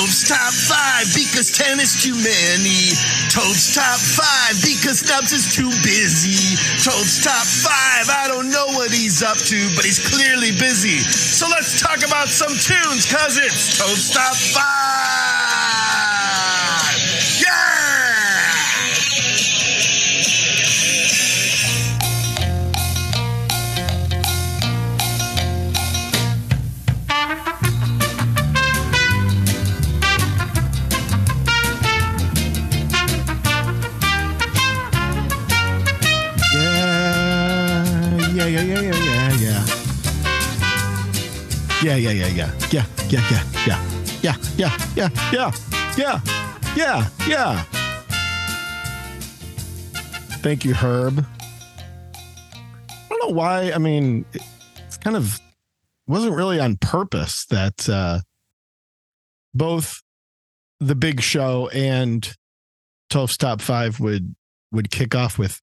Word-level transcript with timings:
Toph's 0.00 0.26
top 0.26 0.54
five 0.54 1.12
because 1.12 1.50
ten 1.50 1.78
is 1.78 1.92
too 2.02 2.14
many. 2.14 2.96
Toph's 3.28 3.74
top 3.74 4.00
five 4.00 4.56
because 4.64 5.00
Stubbs 5.00 5.30
is 5.30 5.54
too 5.54 5.68
busy. 5.84 6.56
Toph's 6.82 7.22
top 7.22 7.44
five, 7.44 8.08
I 8.08 8.24
don't 8.26 8.48
know 8.48 8.64
what 8.68 8.90
he's 8.90 9.22
up 9.22 9.36
to, 9.36 9.68
but 9.76 9.84
he's 9.84 9.98
clearly 9.98 10.52
busy. 10.52 11.00
So 11.04 11.46
let's 11.48 11.78
talk 11.78 11.98
about 11.98 12.28
some 12.28 12.48
tunes, 12.48 13.12
cause 13.12 13.36
it's 13.36 13.76
Toph's 13.76 14.08
top 14.08 14.34
five. 14.56 15.99
Yeah, 38.50 38.62
yeah, 38.62 38.80
yeah, 38.80 38.94
yeah, 38.96 39.32
yeah, 39.32 39.36
yeah, 39.36 39.36
yeah. 39.36 39.90
Yeah, 41.82 41.96
yeah, 41.96 42.10
yeah, 42.10 42.26
yeah, 42.26 42.84
yeah, 43.08 43.24
yeah, 43.40 43.76
yeah, 44.18 44.36
yeah, 44.56 44.70
yeah, 44.96 45.08
yeah, 45.32 45.50
yeah, 45.96 46.20
yeah, 46.74 47.08
yeah. 47.28 47.62
Thank 50.42 50.64
you, 50.64 50.74
Herb. 50.74 51.24
I 52.12 53.08
don't 53.08 53.28
know 53.28 53.34
why. 53.36 53.70
I 53.70 53.78
mean, 53.78 54.24
it's 54.32 54.96
kind 54.96 55.14
of 55.16 55.40
wasn't 56.08 56.34
really 56.34 56.58
on 56.58 56.76
purpose 56.76 57.46
that 57.50 57.88
uh 57.88 58.18
both 59.54 60.02
the 60.80 60.96
big 60.96 61.20
show 61.20 61.68
and 61.68 62.34
Toph's 63.10 63.36
top 63.36 63.60
five 63.60 64.00
would 64.00 64.34
would 64.72 64.90
kick 64.90 65.14
off 65.14 65.38
with 65.38 65.60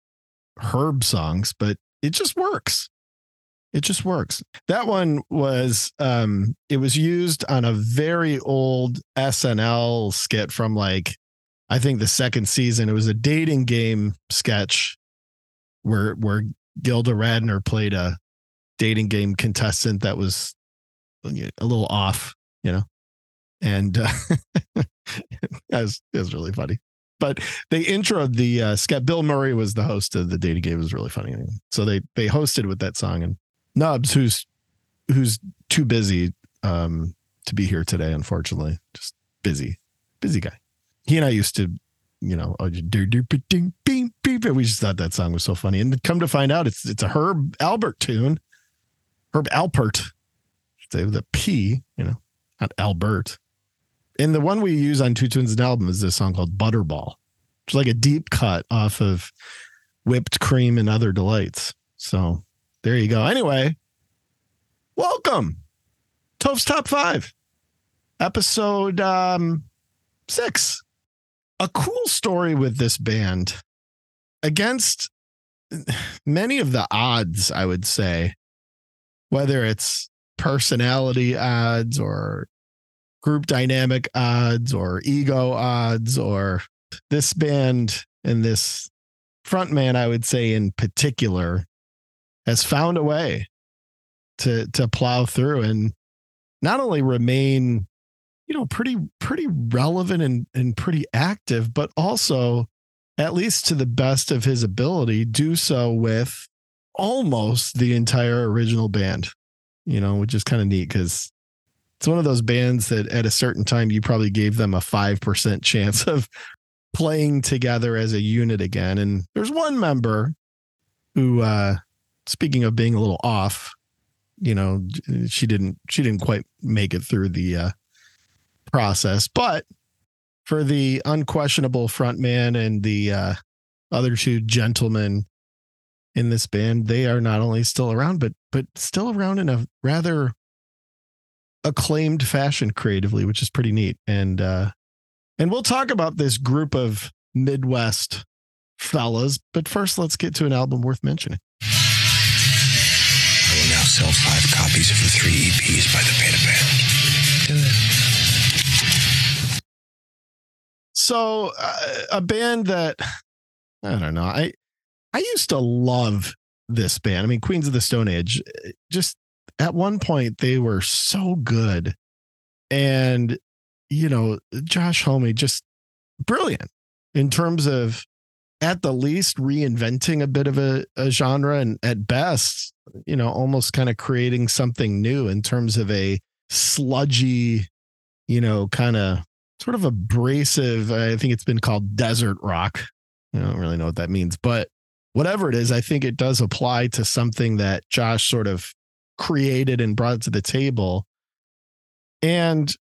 Herb 0.59 1.06
songs, 1.06 1.53
but 1.58 1.78
it 2.04 2.12
just 2.12 2.36
works. 2.36 2.90
It 3.72 3.82
just 3.82 4.06
works. 4.06 4.44
That 4.68 4.86
one 4.86 5.23
was 5.32 5.92
um 5.98 6.56
it 6.70 6.78
was 6.78 6.96
used 6.96 7.44
on 7.50 7.66
a 7.66 7.73
very 7.73 8.38
old 8.40 9.00
SNL 9.18 10.14
skit 10.14 10.52
from 10.52 10.76
like 10.76 11.16
I 11.70 11.80
think 11.80 12.00
the 12.00 12.08
second 12.08 12.48
season. 12.48 12.88
It 12.88 12.94
was 12.94 13.08
a 13.08 13.16
dating 13.16 13.66
game 13.66 14.14
sketch 14.30 14.96
where 15.81 16.14
where 16.14 16.44
Gilda 16.84 17.14
Radner 17.14 17.66
played 17.66 17.94
a 17.94 18.18
dating 18.78 19.08
game 19.08 19.34
contestant 19.34 20.04
that 20.04 20.18
was 20.18 20.54
a 21.24 21.66
little 21.66 21.88
off, 21.88 22.36
you 22.64 22.72
know. 22.74 22.84
And 23.62 23.98
uh, 23.98 24.09
it, 24.76 24.88
was, 25.72 26.02
it 26.12 26.18
was 26.20 26.34
really 26.34 26.52
funny 26.52 26.80
but 27.24 27.40
they 27.70 27.86
introed 27.86 28.36
the 28.36 28.62
uh, 28.62 28.76
sketch. 28.76 29.06
Bill 29.06 29.24
Murray 29.24 29.54
was 29.54 29.76
the 29.76 29.84
host 29.84 30.14
of 30.14 30.30
the 30.30 30.38
Dating 30.38 30.62
game. 30.62 30.74
It 30.74 30.80
was 30.80 30.94
really 30.94 31.08
funny. 31.08 31.34
So 31.72 31.86
they 31.86 32.02
they 32.18 32.28
hosted 32.28 32.66
with 32.66 32.80
that 32.80 32.98
song 32.98 33.24
and 33.24 33.38
Nubs, 33.76 34.12
who's 34.12 34.46
who's 35.08 35.40
too 35.70 35.86
busy 35.86 36.34
um, 36.64 37.16
to 37.46 37.56
be 37.56 37.66
here 37.66 37.86
today, 37.86 38.12
unfortunately, 38.12 38.78
just 38.94 39.16
busy, 39.42 39.80
busy 40.20 40.42
guy. 40.42 40.58
He 41.06 41.16
and 41.16 41.26
I 41.26 41.30
used 41.30 41.56
to, 41.56 41.70
you 42.20 42.36
know, 42.36 42.58
uh, 42.60 42.66
we 42.66 42.82
just 44.66 44.82
thought 44.82 44.98
that 44.98 45.14
song 45.14 45.32
was 45.32 45.46
so 45.46 45.56
funny. 45.56 45.80
And 45.80 46.04
come 46.04 46.20
to 46.20 46.28
find 46.28 46.52
out, 46.52 46.68
it's 46.68 46.86
it's 46.86 47.04
a 47.04 47.08
Herb 47.08 47.56
Alpert 47.60 48.00
tune, 48.00 48.38
Herb 49.34 49.48
Alpert, 49.48 50.12
say 50.92 51.06
with 51.06 51.16
a 51.16 51.26
P, 51.32 51.84
you 51.96 52.04
know, 52.04 52.22
not 52.60 52.74
Albert. 52.78 53.40
And 54.19 54.33
the 54.33 54.42
one 54.42 54.61
we 54.61 54.73
use 54.73 55.02
on 55.02 55.16
Two 55.16 55.28
Tunes 55.28 55.53
an 55.53 55.61
album 55.61 55.89
is 55.89 56.02
this 56.02 56.16
song 56.16 56.33
called 56.33 56.58
Butterball. 56.58 57.16
It's 57.67 57.73
like 57.73 57.88
a 57.88 57.94
deep 57.94 58.30
cut 58.30 58.66
off 58.69 59.02
of 59.02 59.31
whipped 60.03 60.40
cream 60.40 60.78
and 60.78 60.90
other 60.90 61.12
delights. 61.12 61.74
So 61.97 62.44
there 62.84 62.97
you 62.97 63.07
go. 63.07 63.25
Anyway, 63.25 63.78
welcome. 64.96 65.57
Toph's 66.40 66.66
Top 66.66 66.88
Five, 66.88 67.34
episode 68.19 69.00
um, 69.00 69.63
six. 70.28 70.81
A 71.59 71.69
cool 71.69 72.06
story 72.06 72.56
with 72.56 72.78
this 72.78 72.97
band 72.97 73.56
against 74.41 75.09
many 76.25 76.59
of 76.59 76.72
the 76.73 76.85
odds, 76.91 77.52
I 77.52 77.66
would 77.66 77.85
say, 77.85 78.34
whether 79.29 79.63
it's 79.63 80.09
personality 80.38 81.38
odds 81.38 82.00
or 82.00 82.47
group 83.23 83.47
dynamic 83.47 84.07
odds 84.13 84.73
or 84.73 85.01
ego 85.03 85.53
odds 85.53 86.19
or 86.19 86.61
this 87.09 87.34
band 87.34 88.03
and 88.23 88.44
this 88.44 88.89
frontman, 89.47 89.95
I 89.95 90.07
would 90.07 90.25
say 90.25 90.53
in 90.53 90.72
particular, 90.72 91.66
has 92.45 92.63
found 92.63 92.97
a 92.97 93.03
way 93.03 93.47
to 94.39 94.67
to 94.72 94.88
plow 94.88 95.25
through 95.25 95.61
and 95.61 95.94
not 96.61 96.79
only 96.79 97.01
remain, 97.01 97.88
you 98.47 98.56
know, 98.56 98.66
pretty 98.66 98.97
pretty 99.19 99.47
relevant 99.47 100.22
and 100.22 100.47
and 100.53 100.75
pretty 100.75 101.05
active, 101.13 101.73
but 101.73 101.91
also 101.95 102.67
at 103.17 103.34
least 103.34 103.67
to 103.67 103.75
the 103.75 103.85
best 103.85 104.31
of 104.31 104.44
his 104.44 104.63
ability, 104.63 105.23
do 105.23 105.55
so 105.55 105.91
with 105.91 106.47
almost 106.95 107.78
the 107.78 107.95
entire 107.95 108.50
original 108.50 108.90
band. 108.90 109.29
You 109.85 110.00
know, 110.00 110.16
which 110.16 110.34
is 110.34 110.44
kind 110.45 110.61
of 110.61 110.67
neat 110.67 110.88
because 110.88 111.33
it's 112.03 112.08
one 112.09 112.18
of 112.18 112.25
those 112.25 112.41
bands 112.41 112.90
that 112.90 113.08
at 113.14 113.25
a 113.25 113.31
certain 113.31 113.64
time 113.64 113.90
you 113.90 114.02
probably 114.02 114.30
gave 114.30 114.58
them 114.58 114.74
a 114.74 114.80
5% 114.80 115.64
chance 115.64 116.06
of 116.06 116.28
playing 116.94 117.41
together 117.41 117.96
as 117.96 118.12
a 118.12 118.19
unit 118.19 118.59
again. 118.59 118.97
And 118.97 119.24
there's 119.34 119.50
one 119.50 119.80
member 119.80 120.34
who, 121.16 121.41
uh, 121.41 121.75
speaking 122.25 122.66
of 122.66 122.75
being 122.75 122.94
a 122.94 123.00
little 123.00 123.22
off, 123.24 123.72
you 124.41 124.53
know, 124.53 124.86
she 125.30 125.47
didn't, 125.47 125.80
she 125.90 126.03
didn't 126.03 126.19
quite 126.19 126.46
make 126.62 126.94
it 126.94 127.03
through 127.06 127.30
the, 127.30 127.56
uh, 127.56 127.69
process, 128.70 129.30
but 129.30 129.66
for 130.44 130.62
the 130.66 131.02
unquestionable 131.06 131.88
frontman 131.88 132.58
and 132.58 132.84
the, 132.84 133.14
uh, 133.14 133.34
other 133.94 134.18
two 134.18 134.41
gentlemen 134.41 135.25
in 136.16 136.30
this 136.30 136.47
band, 136.47 136.88
they 136.88 137.06
are 137.06 137.22
not 137.22 137.40
only 137.40 137.64
still 137.64 137.94
around, 137.94 138.20
but, 138.20 138.34
but 138.52 138.66
still 138.75 139.18
around 139.18 139.40
in 139.40 139.47
a 139.47 139.66
rather 139.81 140.34
acclaimed 141.63 142.24
fashion 142.24 142.72
creatively, 142.72 143.25
which 143.25 143.41
is 143.41 143.50
pretty 143.50 143.72
neat. 143.72 143.97
And 144.07 144.41
uh 144.41 144.72
and 145.40 145.50
we'll 145.51 145.63
talk 145.63 145.90
about 145.91 146.18
this 146.18 146.38
group 146.38 146.75
of 146.75 147.12
Midwest 147.34 148.25
fellas, 148.79 149.40
but 149.53 149.68
first 149.68 149.97
let's 149.97 150.16
get 150.18 150.35
to 150.35 150.46
an 150.46 150.53
album 150.53 150.81
worth 150.81 151.03
mentioning. 151.03 151.40
I 151.62 151.66
will 153.56 153.69
now 153.69 153.84
sell 153.84 154.12
five 154.12 154.52
copies 154.52 154.91
of 154.91 154.97
the 154.97 155.09
three 155.09 155.31
EPs 155.50 155.94
by 155.94 156.02
the 156.02 156.13
Beta 156.19 156.38
Band. 156.46 157.94
So 160.94 161.52
uh, 161.59 162.02
a 162.12 162.22
band 162.22 162.68
that 162.68 162.96
I 163.84 164.00
don't 164.00 164.13
know, 164.13 164.23
I 164.23 164.53
I 165.13 165.19
used 165.19 165.50
to 165.50 165.57
love 165.57 166.34
this 166.69 166.97
band. 166.97 167.25
I 167.25 167.28
mean, 167.28 167.41
Queens 167.41 167.68
of 167.68 167.73
the 167.73 167.81
Stone 167.81 168.07
Age, 168.07 168.41
just 168.91 169.18
at 169.59 169.74
one 169.74 170.00
point 170.00 170.40
they 170.40 170.58
were 170.58 170.81
so 170.81 171.36
good. 171.36 171.96
And 172.72 173.38
you 173.94 174.09
know 174.09 174.40
josh 174.64 175.03
homme 175.03 175.34
just 175.34 175.64
brilliant 176.19 176.69
in 177.14 177.30
terms 177.30 177.66
of 177.68 178.03
at 178.62 178.81
the 178.81 178.94
least 178.94 179.38
reinventing 179.38 180.22
a 180.22 180.28
bit 180.28 180.47
of 180.47 180.58
a, 180.58 180.86
a 180.96 181.12
genre 181.12 181.59
and 181.59 181.78
at 181.84 182.08
best 182.08 182.74
you 183.06 183.16
know 183.16 183.30
almost 183.30 183.74
kind 183.74 183.90
of 183.90 183.97
creating 183.97 184.47
something 184.47 185.02
new 185.02 185.28
in 185.28 185.41
terms 185.41 185.78
of 185.78 185.91
a 185.91 186.20
sludgy 186.50 187.67
you 188.28 188.41
know 188.41 188.67
kind 188.70 188.96
of 188.96 189.20
sort 189.61 189.76
of 189.76 189.85
abrasive 189.85 190.91
i 190.91 191.16
think 191.16 191.34
it's 191.34 191.46
been 191.46 191.59
called 191.59 191.96
desert 191.96 192.38
rock. 192.41 192.82
I 193.35 193.40
don't 193.40 193.58
really 193.58 193.78
know 193.78 193.85
what 193.85 193.96
that 193.96 194.09
means 194.09 194.38
but 194.38 194.70
whatever 195.14 195.50
it 195.50 195.55
is 195.55 195.72
i 195.72 195.82
think 195.82 196.03
it 196.03 196.17
does 196.17 196.41
apply 196.41 196.88
to 196.88 197.05
something 197.05 197.58
that 197.58 197.84
josh 197.90 198.28
sort 198.28 198.47
of 198.47 198.73
created 199.18 199.82
and 199.82 199.96
brought 199.96 200.22
to 200.22 200.30
the 200.30 200.42
table. 200.42 201.06
And 202.22 202.74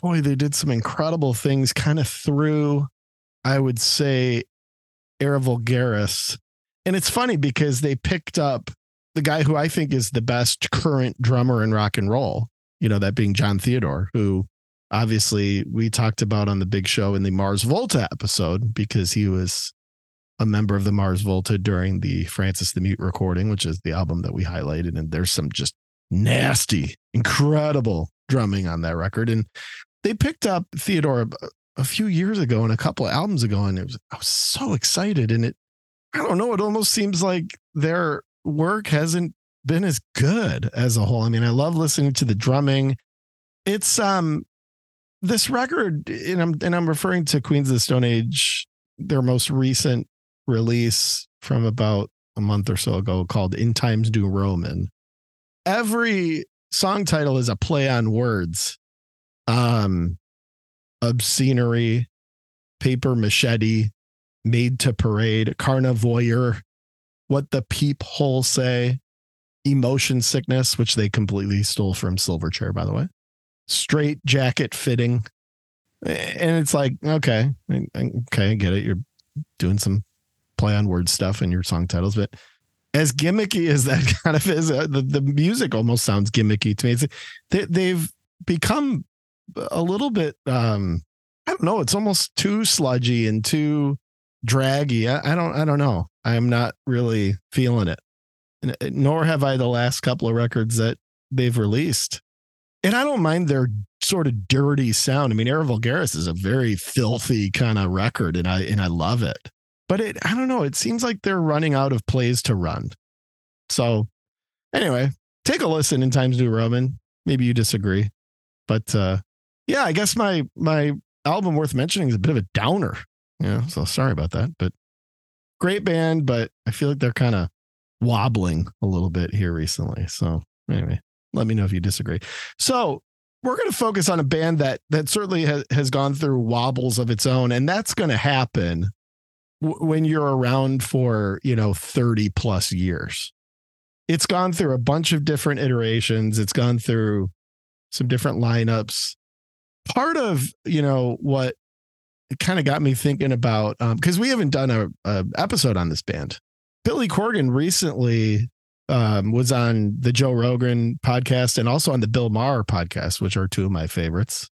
boy, 0.00 0.20
they 0.20 0.34
did 0.34 0.54
some 0.54 0.70
incredible 0.70 1.34
things 1.34 1.72
kind 1.72 1.98
of 1.98 2.08
through, 2.08 2.86
I 3.44 3.58
would 3.58 3.80
say, 3.80 4.44
Era 5.20 5.40
Vulgaris. 5.40 6.38
And 6.86 6.94
it's 6.94 7.10
funny 7.10 7.36
because 7.36 7.80
they 7.80 7.96
picked 7.96 8.38
up 8.38 8.70
the 9.14 9.22
guy 9.22 9.42
who 9.42 9.56
I 9.56 9.68
think 9.68 9.92
is 9.92 10.10
the 10.10 10.22
best 10.22 10.70
current 10.70 11.20
drummer 11.20 11.62
in 11.62 11.72
rock 11.72 11.96
and 11.96 12.10
roll, 12.10 12.48
you 12.80 12.88
know, 12.88 12.98
that 12.98 13.14
being 13.14 13.34
Jon 13.34 13.58
Theodore, 13.58 14.10
who 14.12 14.46
obviously 14.90 15.64
we 15.70 15.88
talked 15.88 16.20
about 16.20 16.48
on 16.48 16.58
the 16.58 16.66
big 16.66 16.86
show 16.86 17.14
in 17.14 17.22
the 17.22 17.30
Mars 17.30 17.62
Volta 17.62 18.08
episode 18.12 18.74
because 18.74 19.12
he 19.12 19.28
was 19.28 19.72
a 20.38 20.46
member 20.46 20.74
of 20.74 20.84
the 20.84 20.92
Mars 20.92 21.20
Volta 21.20 21.58
during 21.58 22.00
the 22.00 22.24
Francis 22.24 22.72
the 22.72 22.80
Mute 22.80 22.98
recording, 22.98 23.50
which 23.50 23.64
is 23.64 23.80
the 23.80 23.92
album 23.92 24.22
that 24.22 24.34
we 24.34 24.44
highlighted. 24.44 24.98
And 24.98 25.10
there's 25.10 25.30
some 25.30 25.50
just 25.50 25.74
nasty, 26.10 26.94
incredible 27.12 28.10
drumming 28.28 28.66
on 28.66 28.80
that 28.82 28.96
record. 28.96 29.28
And 29.28 29.46
they 30.02 30.14
picked 30.14 30.46
up 30.46 30.66
Theodore 30.76 31.28
a, 31.76 31.84
few 31.84 32.06
years 32.06 32.38
ago 32.38 32.62
and 32.62 32.72
a 32.72 32.76
couple 32.76 33.06
of 33.06 33.12
albums 33.12 33.42
ago, 33.42 33.64
and 33.64 33.78
it 33.78 33.86
was 33.86 33.98
I 34.12 34.16
was 34.16 34.28
so 34.28 34.74
excited. 34.74 35.30
And 35.30 35.44
it, 35.44 35.56
I 36.14 36.18
don't 36.18 36.38
know, 36.38 36.52
it 36.52 36.60
almost 36.60 36.92
seems 36.92 37.22
like 37.22 37.46
their 37.74 38.22
work 38.44 38.86
hasn't 38.88 39.34
been 39.66 39.84
as 39.84 40.00
good 40.14 40.70
as 40.74 40.96
a 40.96 41.04
whole. 41.04 41.22
I 41.22 41.28
mean, 41.28 41.42
I 41.42 41.48
love 41.50 41.74
listening 41.76 42.12
to 42.14 42.24
the 42.24 42.34
drumming. 42.34 42.96
It's 43.64 43.98
um 43.98 44.44
this 45.22 45.48
record, 45.48 46.08
and 46.08 46.42
I'm 46.42 46.54
and 46.62 46.76
I'm 46.76 46.88
referring 46.88 47.24
to 47.26 47.40
Queens 47.40 47.68
of 47.70 47.74
the 47.74 47.80
Stone 47.80 48.04
Age, 48.04 48.66
their 48.98 49.22
most 49.22 49.50
recent 49.50 50.06
release 50.46 51.26
from 51.42 51.64
about 51.64 52.10
a 52.36 52.40
month 52.40 52.68
or 52.68 52.76
so 52.76 52.94
ago 52.94 53.24
called 53.24 53.54
In 53.54 53.74
Times 53.74 54.10
New 54.10 54.28
Roman. 54.28 54.88
Every 55.66 56.44
song 56.72 57.04
title 57.04 57.38
is 57.38 57.48
a 57.48 57.56
play 57.56 57.88
on 57.88 58.10
words. 58.10 58.78
Um 59.46 60.18
obscenery, 61.02 62.08
paper 62.80 63.14
machete, 63.14 63.90
made 64.44 64.78
to 64.80 64.92
parade, 64.92 65.56
carnavoyeur, 65.58 66.60
what 67.28 67.50
the 67.50 67.62
peephole 67.62 68.42
say, 68.42 69.00
emotion 69.64 70.20
sickness, 70.20 70.78
which 70.78 70.94
they 70.94 71.08
completely 71.08 71.62
stole 71.62 71.94
from 71.94 72.16
Silverchair, 72.16 72.72
by 72.72 72.84
the 72.84 72.92
way, 72.92 73.08
straight 73.68 74.24
jacket 74.24 74.74
fitting. 74.74 75.24
And 76.04 76.58
it's 76.58 76.74
like, 76.74 76.92
okay, 77.04 77.54
okay, 77.70 78.50
I 78.50 78.54
get 78.54 78.74
it. 78.74 78.84
You're 78.84 79.00
doing 79.58 79.78
some 79.78 80.04
play 80.56 80.76
on 80.76 80.88
word 80.88 81.08
stuff 81.08 81.42
in 81.42 81.50
your 81.50 81.62
song 81.62 81.86
titles, 81.86 82.16
but 82.16 82.34
as 82.92 83.12
gimmicky 83.12 83.68
as 83.68 83.84
that 83.84 84.02
kind 84.22 84.36
of 84.36 84.46
is, 84.48 84.70
uh, 84.70 84.86
the, 84.88 85.02
the 85.02 85.20
music 85.20 85.74
almost 85.74 86.04
sounds 86.04 86.30
gimmicky 86.30 86.76
to 86.76 86.86
me. 86.86 86.92
It's, 86.92 87.06
they, 87.50 87.64
they've 87.64 88.10
become 88.46 89.04
a 89.56 89.82
little 89.82 90.10
bit, 90.10 90.36
um, 90.46 91.02
I 91.46 91.50
don't 91.50 91.62
know, 91.62 91.80
it's 91.80 91.94
almost 91.94 92.34
too 92.36 92.64
sludgy 92.64 93.26
and 93.26 93.44
too 93.44 93.98
draggy. 94.44 95.08
I, 95.08 95.32
I 95.32 95.34
don't, 95.34 95.54
I 95.54 95.64
don't 95.64 95.78
know. 95.78 96.08
I'm 96.24 96.48
not 96.48 96.74
really 96.86 97.36
feeling 97.52 97.88
it. 97.88 97.98
Uh, 98.64 98.90
nor 98.92 99.24
have 99.24 99.44
I 99.44 99.56
the 99.56 99.68
last 99.68 100.00
couple 100.00 100.28
of 100.28 100.34
records 100.34 100.76
that 100.76 100.98
they've 101.30 101.56
released. 101.56 102.22
And 102.82 102.94
I 102.94 103.02
don't 103.02 103.22
mind 103.22 103.48
their 103.48 103.68
sort 104.02 104.26
of 104.26 104.46
dirty 104.46 104.92
sound. 104.92 105.32
I 105.32 105.36
mean, 105.36 105.48
Era 105.48 105.64
Vulgaris 105.64 106.14
is 106.14 106.26
a 106.26 106.34
very 106.34 106.76
filthy 106.76 107.50
kind 107.50 107.78
of 107.78 107.90
record, 107.90 108.36
and 108.36 108.46
I 108.46 108.62
and 108.62 108.80
I 108.80 108.88
love 108.88 109.22
it. 109.22 109.50
But 109.94 110.00
it, 110.00 110.18
I 110.26 110.34
don't 110.34 110.48
know. 110.48 110.64
It 110.64 110.74
seems 110.74 111.04
like 111.04 111.22
they're 111.22 111.40
running 111.40 111.72
out 111.72 111.92
of 111.92 112.04
plays 112.06 112.42
to 112.42 112.56
run. 112.56 112.90
So, 113.70 114.08
anyway, 114.74 115.10
take 115.44 115.62
a 115.62 115.68
listen 115.68 116.02
in 116.02 116.10
Times 116.10 116.36
New 116.36 116.50
Roman. 116.50 116.98
Maybe 117.26 117.44
you 117.44 117.54
disagree, 117.54 118.10
but 118.66 118.92
uh, 118.92 119.18
yeah, 119.68 119.84
I 119.84 119.92
guess 119.92 120.16
my 120.16 120.48
my 120.56 120.94
album 121.24 121.54
worth 121.54 121.74
mentioning 121.74 122.08
is 122.08 122.16
a 122.16 122.18
bit 122.18 122.32
of 122.32 122.38
a 122.38 122.46
downer. 122.54 122.98
Yeah, 123.38 123.68
so 123.68 123.84
sorry 123.84 124.10
about 124.10 124.32
that, 124.32 124.50
but 124.58 124.72
great 125.60 125.84
band, 125.84 126.26
but 126.26 126.50
I 126.66 126.72
feel 126.72 126.88
like 126.88 126.98
they're 126.98 127.12
kind 127.12 127.36
of 127.36 127.48
wobbling 128.00 128.66
a 128.82 128.86
little 128.86 129.10
bit 129.10 129.32
here 129.32 129.52
recently. 129.52 130.08
So 130.08 130.42
anyway, 130.68 130.98
let 131.34 131.46
me 131.46 131.54
know 131.54 131.66
if 131.66 131.72
you 131.72 131.78
disagree. 131.78 132.18
So 132.58 133.00
we're 133.44 133.56
going 133.56 133.70
to 133.70 133.76
focus 133.76 134.08
on 134.08 134.18
a 134.18 134.24
band 134.24 134.58
that 134.58 134.80
that 134.90 135.08
certainly 135.08 135.44
has, 135.44 135.64
has 135.70 135.88
gone 135.90 136.14
through 136.14 136.40
wobbles 136.40 136.98
of 136.98 137.10
its 137.10 137.26
own, 137.26 137.52
and 137.52 137.68
that's 137.68 137.94
going 137.94 138.10
to 138.10 138.16
happen 138.16 138.90
when 139.60 140.04
you're 140.04 140.36
around 140.36 140.82
for 140.82 141.40
you 141.42 141.56
know 141.56 141.74
30 141.74 142.30
plus 142.30 142.72
years. 142.72 143.32
It's 144.06 144.26
gone 144.26 144.52
through 144.52 144.74
a 144.74 144.78
bunch 144.78 145.12
of 145.12 145.24
different 145.24 145.60
iterations. 145.60 146.38
It's 146.38 146.52
gone 146.52 146.78
through 146.78 147.30
some 147.90 148.06
different 148.06 148.38
lineups. 148.38 149.16
Part 149.88 150.16
of 150.16 150.48
you 150.64 150.82
know 150.82 151.16
what 151.20 151.54
kind 152.40 152.58
of 152.58 152.64
got 152.64 152.82
me 152.82 152.94
thinking 152.94 153.32
about 153.32 153.76
because 153.78 154.16
um, 154.16 154.20
we 154.20 154.28
haven't 154.28 154.50
done 154.50 154.70
a, 154.70 154.88
a 155.04 155.24
episode 155.36 155.76
on 155.76 155.88
this 155.88 156.02
band 156.02 156.38
Billy 156.84 157.08
Corgan 157.08 157.50
recently 157.54 158.50
um, 158.90 159.32
was 159.32 159.50
on 159.50 159.96
the 159.98 160.12
Joe 160.12 160.32
Rogan 160.32 160.98
podcast 161.04 161.56
and 161.56 161.68
also 161.68 161.92
on 161.92 162.00
the 162.00 162.08
Bill 162.08 162.28
Maher 162.28 162.62
podcast, 162.62 163.20
which 163.20 163.36
are 163.36 163.48
two 163.48 163.64
of 163.64 163.70
my 163.70 163.86
favorites. 163.86 164.50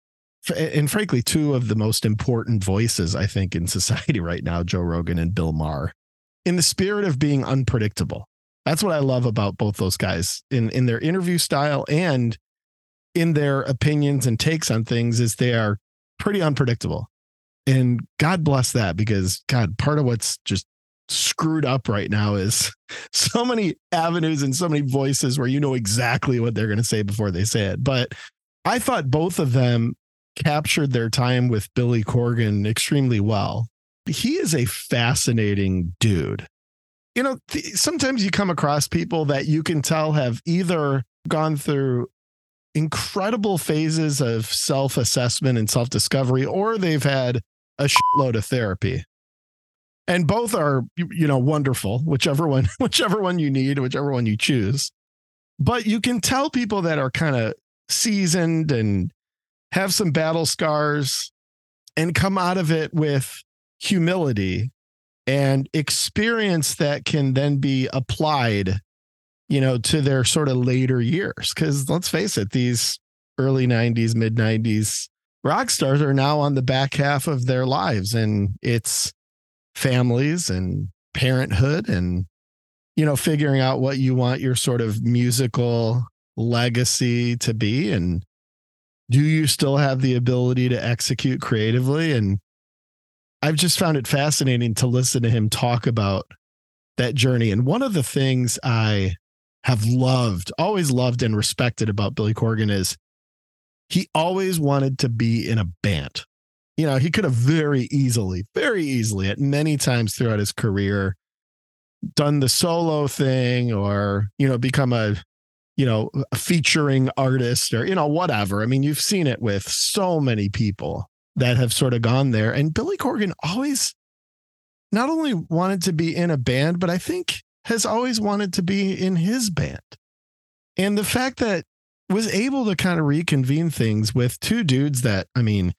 And 0.50 0.90
frankly, 0.90 1.22
two 1.22 1.54
of 1.54 1.68
the 1.68 1.74
most 1.74 2.04
important 2.04 2.62
voices, 2.62 3.14
I 3.14 3.26
think, 3.26 3.54
in 3.54 3.66
society 3.66 4.20
right 4.20 4.42
now 4.42 4.62
Joe 4.62 4.80
Rogan 4.80 5.18
and 5.18 5.34
Bill 5.34 5.52
Maher, 5.52 5.92
in 6.44 6.56
the 6.56 6.62
spirit 6.62 7.04
of 7.04 7.18
being 7.18 7.44
unpredictable. 7.44 8.26
That's 8.66 8.82
what 8.82 8.94
I 8.94 8.98
love 8.98 9.26
about 9.26 9.58
both 9.58 9.76
those 9.76 9.96
guys 9.96 10.42
in, 10.50 10.70
in 10.70 10.86
their 10.86 10.98
interview 10.98 11.36
style 11.36 11.84
and 11.88 12.36
in 13.14 13.34
their 13.34 13.60
opinions 13.62 14.26
and 14.26 14.40
takes 14.40 14.70
on 14.70 14.84
things, 14.84 15.20
is 15.20 15.36
they 15.36 15.54
are 15.54 15.78
pretty 16.18 16.42
unpredictable. 16.42 17.08
And 17.66 18.00
God 18.18 18.44
bless 18.44 18.72
that 18.72 18.96
because, 18.96 19.42
God, 19.48 19.78
part 19.78 19.98
of 19.98 20.04
what's 20.04 20.38
just 20.44 20.66
screwed 21.08 21.64
up 21.64 21.88
right 21.88 22.10
now 22.10 22.34
is 22.34 22.74
so 23.12 23.44
many 23.44 23.74
avenues 23.92 24.42
and 24.42 24.54
so 24.54 24.68
many 24.68 24.86
voices 24.86 25.38
where 25.38 25.48
you 25.48 25.60
know 25.60 25.74
exactly 25.74 26.40
what 26.40 26.54
they're 26.54 26.66
going 26.66 26.78
to 26.78 26.84
say 26.84 27.02
before 27.02 27.30
they 27.30 27.44
say 27.44 27.66
it. 27.66 27.82
But 27.82 28.12
I 28.64 28.78
thought 28.78 29.10
both 29.10 29.38
of 29.38 29.52
them 29.52 29.94
captured 30.36 30.92
their 30.92 31.10
time 31.10 31.48
with 31.48 31.72
Billy 31.74 32.02
Corgan 32.02 32.66
extremely 32.66 33.20
well. 33.20 33.68
He 34.06 34.34
is 34.34 34.54
a 34.54 34.64
fascinating 34.66 35.94
dude. 36.00 36.46
You 37.14 37.22
know, 37.22 37.38
th- 37.48 37.74
sometimes 37.74 38.24
you 38.24 38.30
come 38.30 38.50
across 38.50 38.88
people 38.88 39.24
that 39.26 39.46
you 39.46 39.62
can 39.62 39.82
tell 39.82 40.12
have 40.12 40.42
either 40.44 41.04
gone 41.28 41.56
through 41.56 42.08
incredible 42.74 43.56
phases 43.56 44.20
of 44.20 44.46
self 44.46 44.96
assessment 44.96 45.58
and 45.58 45.70
self 45.70 45.90
discovery, 45.90 46.44
or 46.44 46.76
they've 46.76 47.02
had 47.02 47.40
a 47.78 47.84
shitload 47.84 48.34
of 48.34 48.44
therapy 48.44 49.04
and 50.06 50.26
both 50.26 50.54
are 50.54 50.84
you 50.96 51.26
know 51.26 51.38
wonderful 51.38 52.00
whichever 52.00 52.46
one 52.46 52.68
whichever 52.78 53.20
one 53.20 53.38
you 53.38 53.50
need 53.50 53.78
whichever 53.78 54.10
one 54.12 54.26
you 54.26 54.36
choose 54.36 54.90
but 55.58 55.86
you 55.86 56.00
can 56.00 56.20
tell 56.20 56.50
people 56.50 56.82
that 56.82 56.98
are 56.98 57.10
kind 57.10 57.36
of 57.36 57.54
seasoned 57.88 58.72
and 58.72 59.12
have 59.74 59.92
some 59.92 60.12
battle 60.12 60.46
scars 60.46 61.32
and 61.96 62.14
come 62.14 62.38
out 62.38 62.56
of 62.56 62.70
it 62.70 62.94
with 62.94 63.42
humility 63.80 64.70
and 65.26 65.68
experience 65.74 66.76
that 66.76 67.04
can 67.04 67.34
then 67.34 67.56
be 67.56 67.88
applied 67.92 68.78
you 69.48 69.60
know 69.60 69.76
to 69.76 70.00
their 70.00 70.22
sort 70.22 70.48
of 70.48 70.56
later 70.56 71.00
years. 71.00 71.52
Cuz 71.54 71.90
let's 71.90 72.08
face 72.08 72.38
it 72.38 72.50
these 72.50 73.00
early 73.36 73.66
90s 73.66 74.14
mid 74.14 74.36
90s 74.36 75.08
rock 75.42 75.70
stars 75.70 76.00
are 76.00 76.14
now 76.14 76.38
on 76.38 76.54
the 76.54 76.62
back 76.62 76.94
half 76.94 77.26
of 77.26 77.46
their 77.46 77.66
lives 77.66 78.14
and 78.14 78.50
it's 78.62 79.12
families 79.74 80.48
and 80.48 80.88
parenthood 81.14 81.88
and 81.88 82.26
you 82.94 83.04
know 83.04 83.16
figuring 83.16 83.60
out 83.60 83.80
what 83.80 83.98
you 83.98 84.14
want 84.14 84.40
your 84.40 84.54
sort 84.54 84.80
of 84.80 85.02
musical 85.02 86.06
legacy 86.36 87.36
to 87.36 87.52
be 87.52 87.90
and 87.90 88.24
do 89.10 89.20
you 89.20 89.46
still 89.46 89.76
have 89.76 90.00
the 90.00 90.14
ability 90.14 90.68
to 90.68 90.84
execute 90.84 91.40
creatively? 91.40 92.12
And 92.12 92.38
i've 93.42 93.56
just 93.56 93.78
found 93.78 93.96
it 93.96 94.06
fascinating 94.06 94.74
to 94.74 94.86
listen 94.86 95.22
to 95.22 95.30
him 95.30 95.50
talk 95.50 95.86
about 95.86 96.26
that 96.96 97.14
journey. 97.14 97.50
And 97.50 97.66
one 97.66 97.82
of 97.82 97.92
the 97.92 98.02
things 98.02 98.58
i 98.62 99.14
have 99.64 99.84
loved 99.84 100.52
always 100.58 100.90
loved 100.90 101.22
and 101.22 101.36
respected 101.36 101.88
about 101.88 102.14
billy 102.14 102.34
corgan 102.34 102.70
is 102.70 102.96
he 103.88 104.08
always 104.14 104.58
wanted 104.58 104.98
to 105.00 105.08
be 105.08 105.48
in 105.48 105.58
a 105.58 105.66
band. 105.82 106.24
You 106.76 106.86
know, 106.86 106.96
he 106.96 107.10
could 107.10 107.24
have 107.24 107.34
very 107.34 107.82
easily, 107.92 108.44
very 108.54 108.82
easily 108.82 109.28
at 109.28 109.38
many 109.38 109.76
times 109.76 110.14
throughout 110.14 110.38
his 110.38 110.52
career 110.52 111.16
done 112.16 112.40
the 112.40 112.48
solo 112.48 113.06
thing 113.06 113.72
or, 113.72 114.28
you 114.38 114.48
know, 114.48 114.58
become 114.58 114.92
a, 114.92 115.16
you 115.76 115.86
know, 115.86 116.10
featuring 116.34 117.10
artist 117.16 117.74
or, 117.74 117.84
you 117.84 117.94
know, 117.94 118.06
whatever. 118.06 118.62
I 118.62 118.66
mean, 118.66 118.82
you've 118.82 119.00
seen 119.00 119.26
it 119.26 119.42
with 119.42 119.68
so 119.68 120.20
many 120.20 120.48
people 120.48 121.08
that 121.36 121.56
have 121.56 121.72
sort 121.72 121.94
of 121.94 122.02
gone 122.02 122.30
there. 122.30 122.52
And 122.52 122.72
Billy 122.72 122.96
Corgan 122.96 123.32
always 123.42 123.94
not 124.92 125.10
only 125.10 125.34
wanted 125.34 125.82
to 125.82 125.92
be 125.92 126.14
in 126.14 126.30
a 126.30 126.36
band, 126.36 126.78
but 126.78 126.90
I 126.90 126.98
think 126.98 127.42
has 127.64 127.84
always 127.84 128.20
wanted 128.20 128.52
to 128.54 128.62
be 128.62 128.92
in 128.92 129.16
his 129.16 129.50
band. 129.50 129.80
And 130.76 130.96
the 130.96 131.04
fact 131.04 131.38
that 131.38 131.64
was 132.08 132.32
able 132.32 132.66
to 132.66 132.76
kind 132.76 133.00
of 133.00 133.06
reconvene 133.06 133.70
things 133.70 134.14
with 134.14 134.38
two 134.38 134.62
dudes 134.62 135.02
that, 135.02 135.26
I 135.34 135.42
mean, 135.42 135.74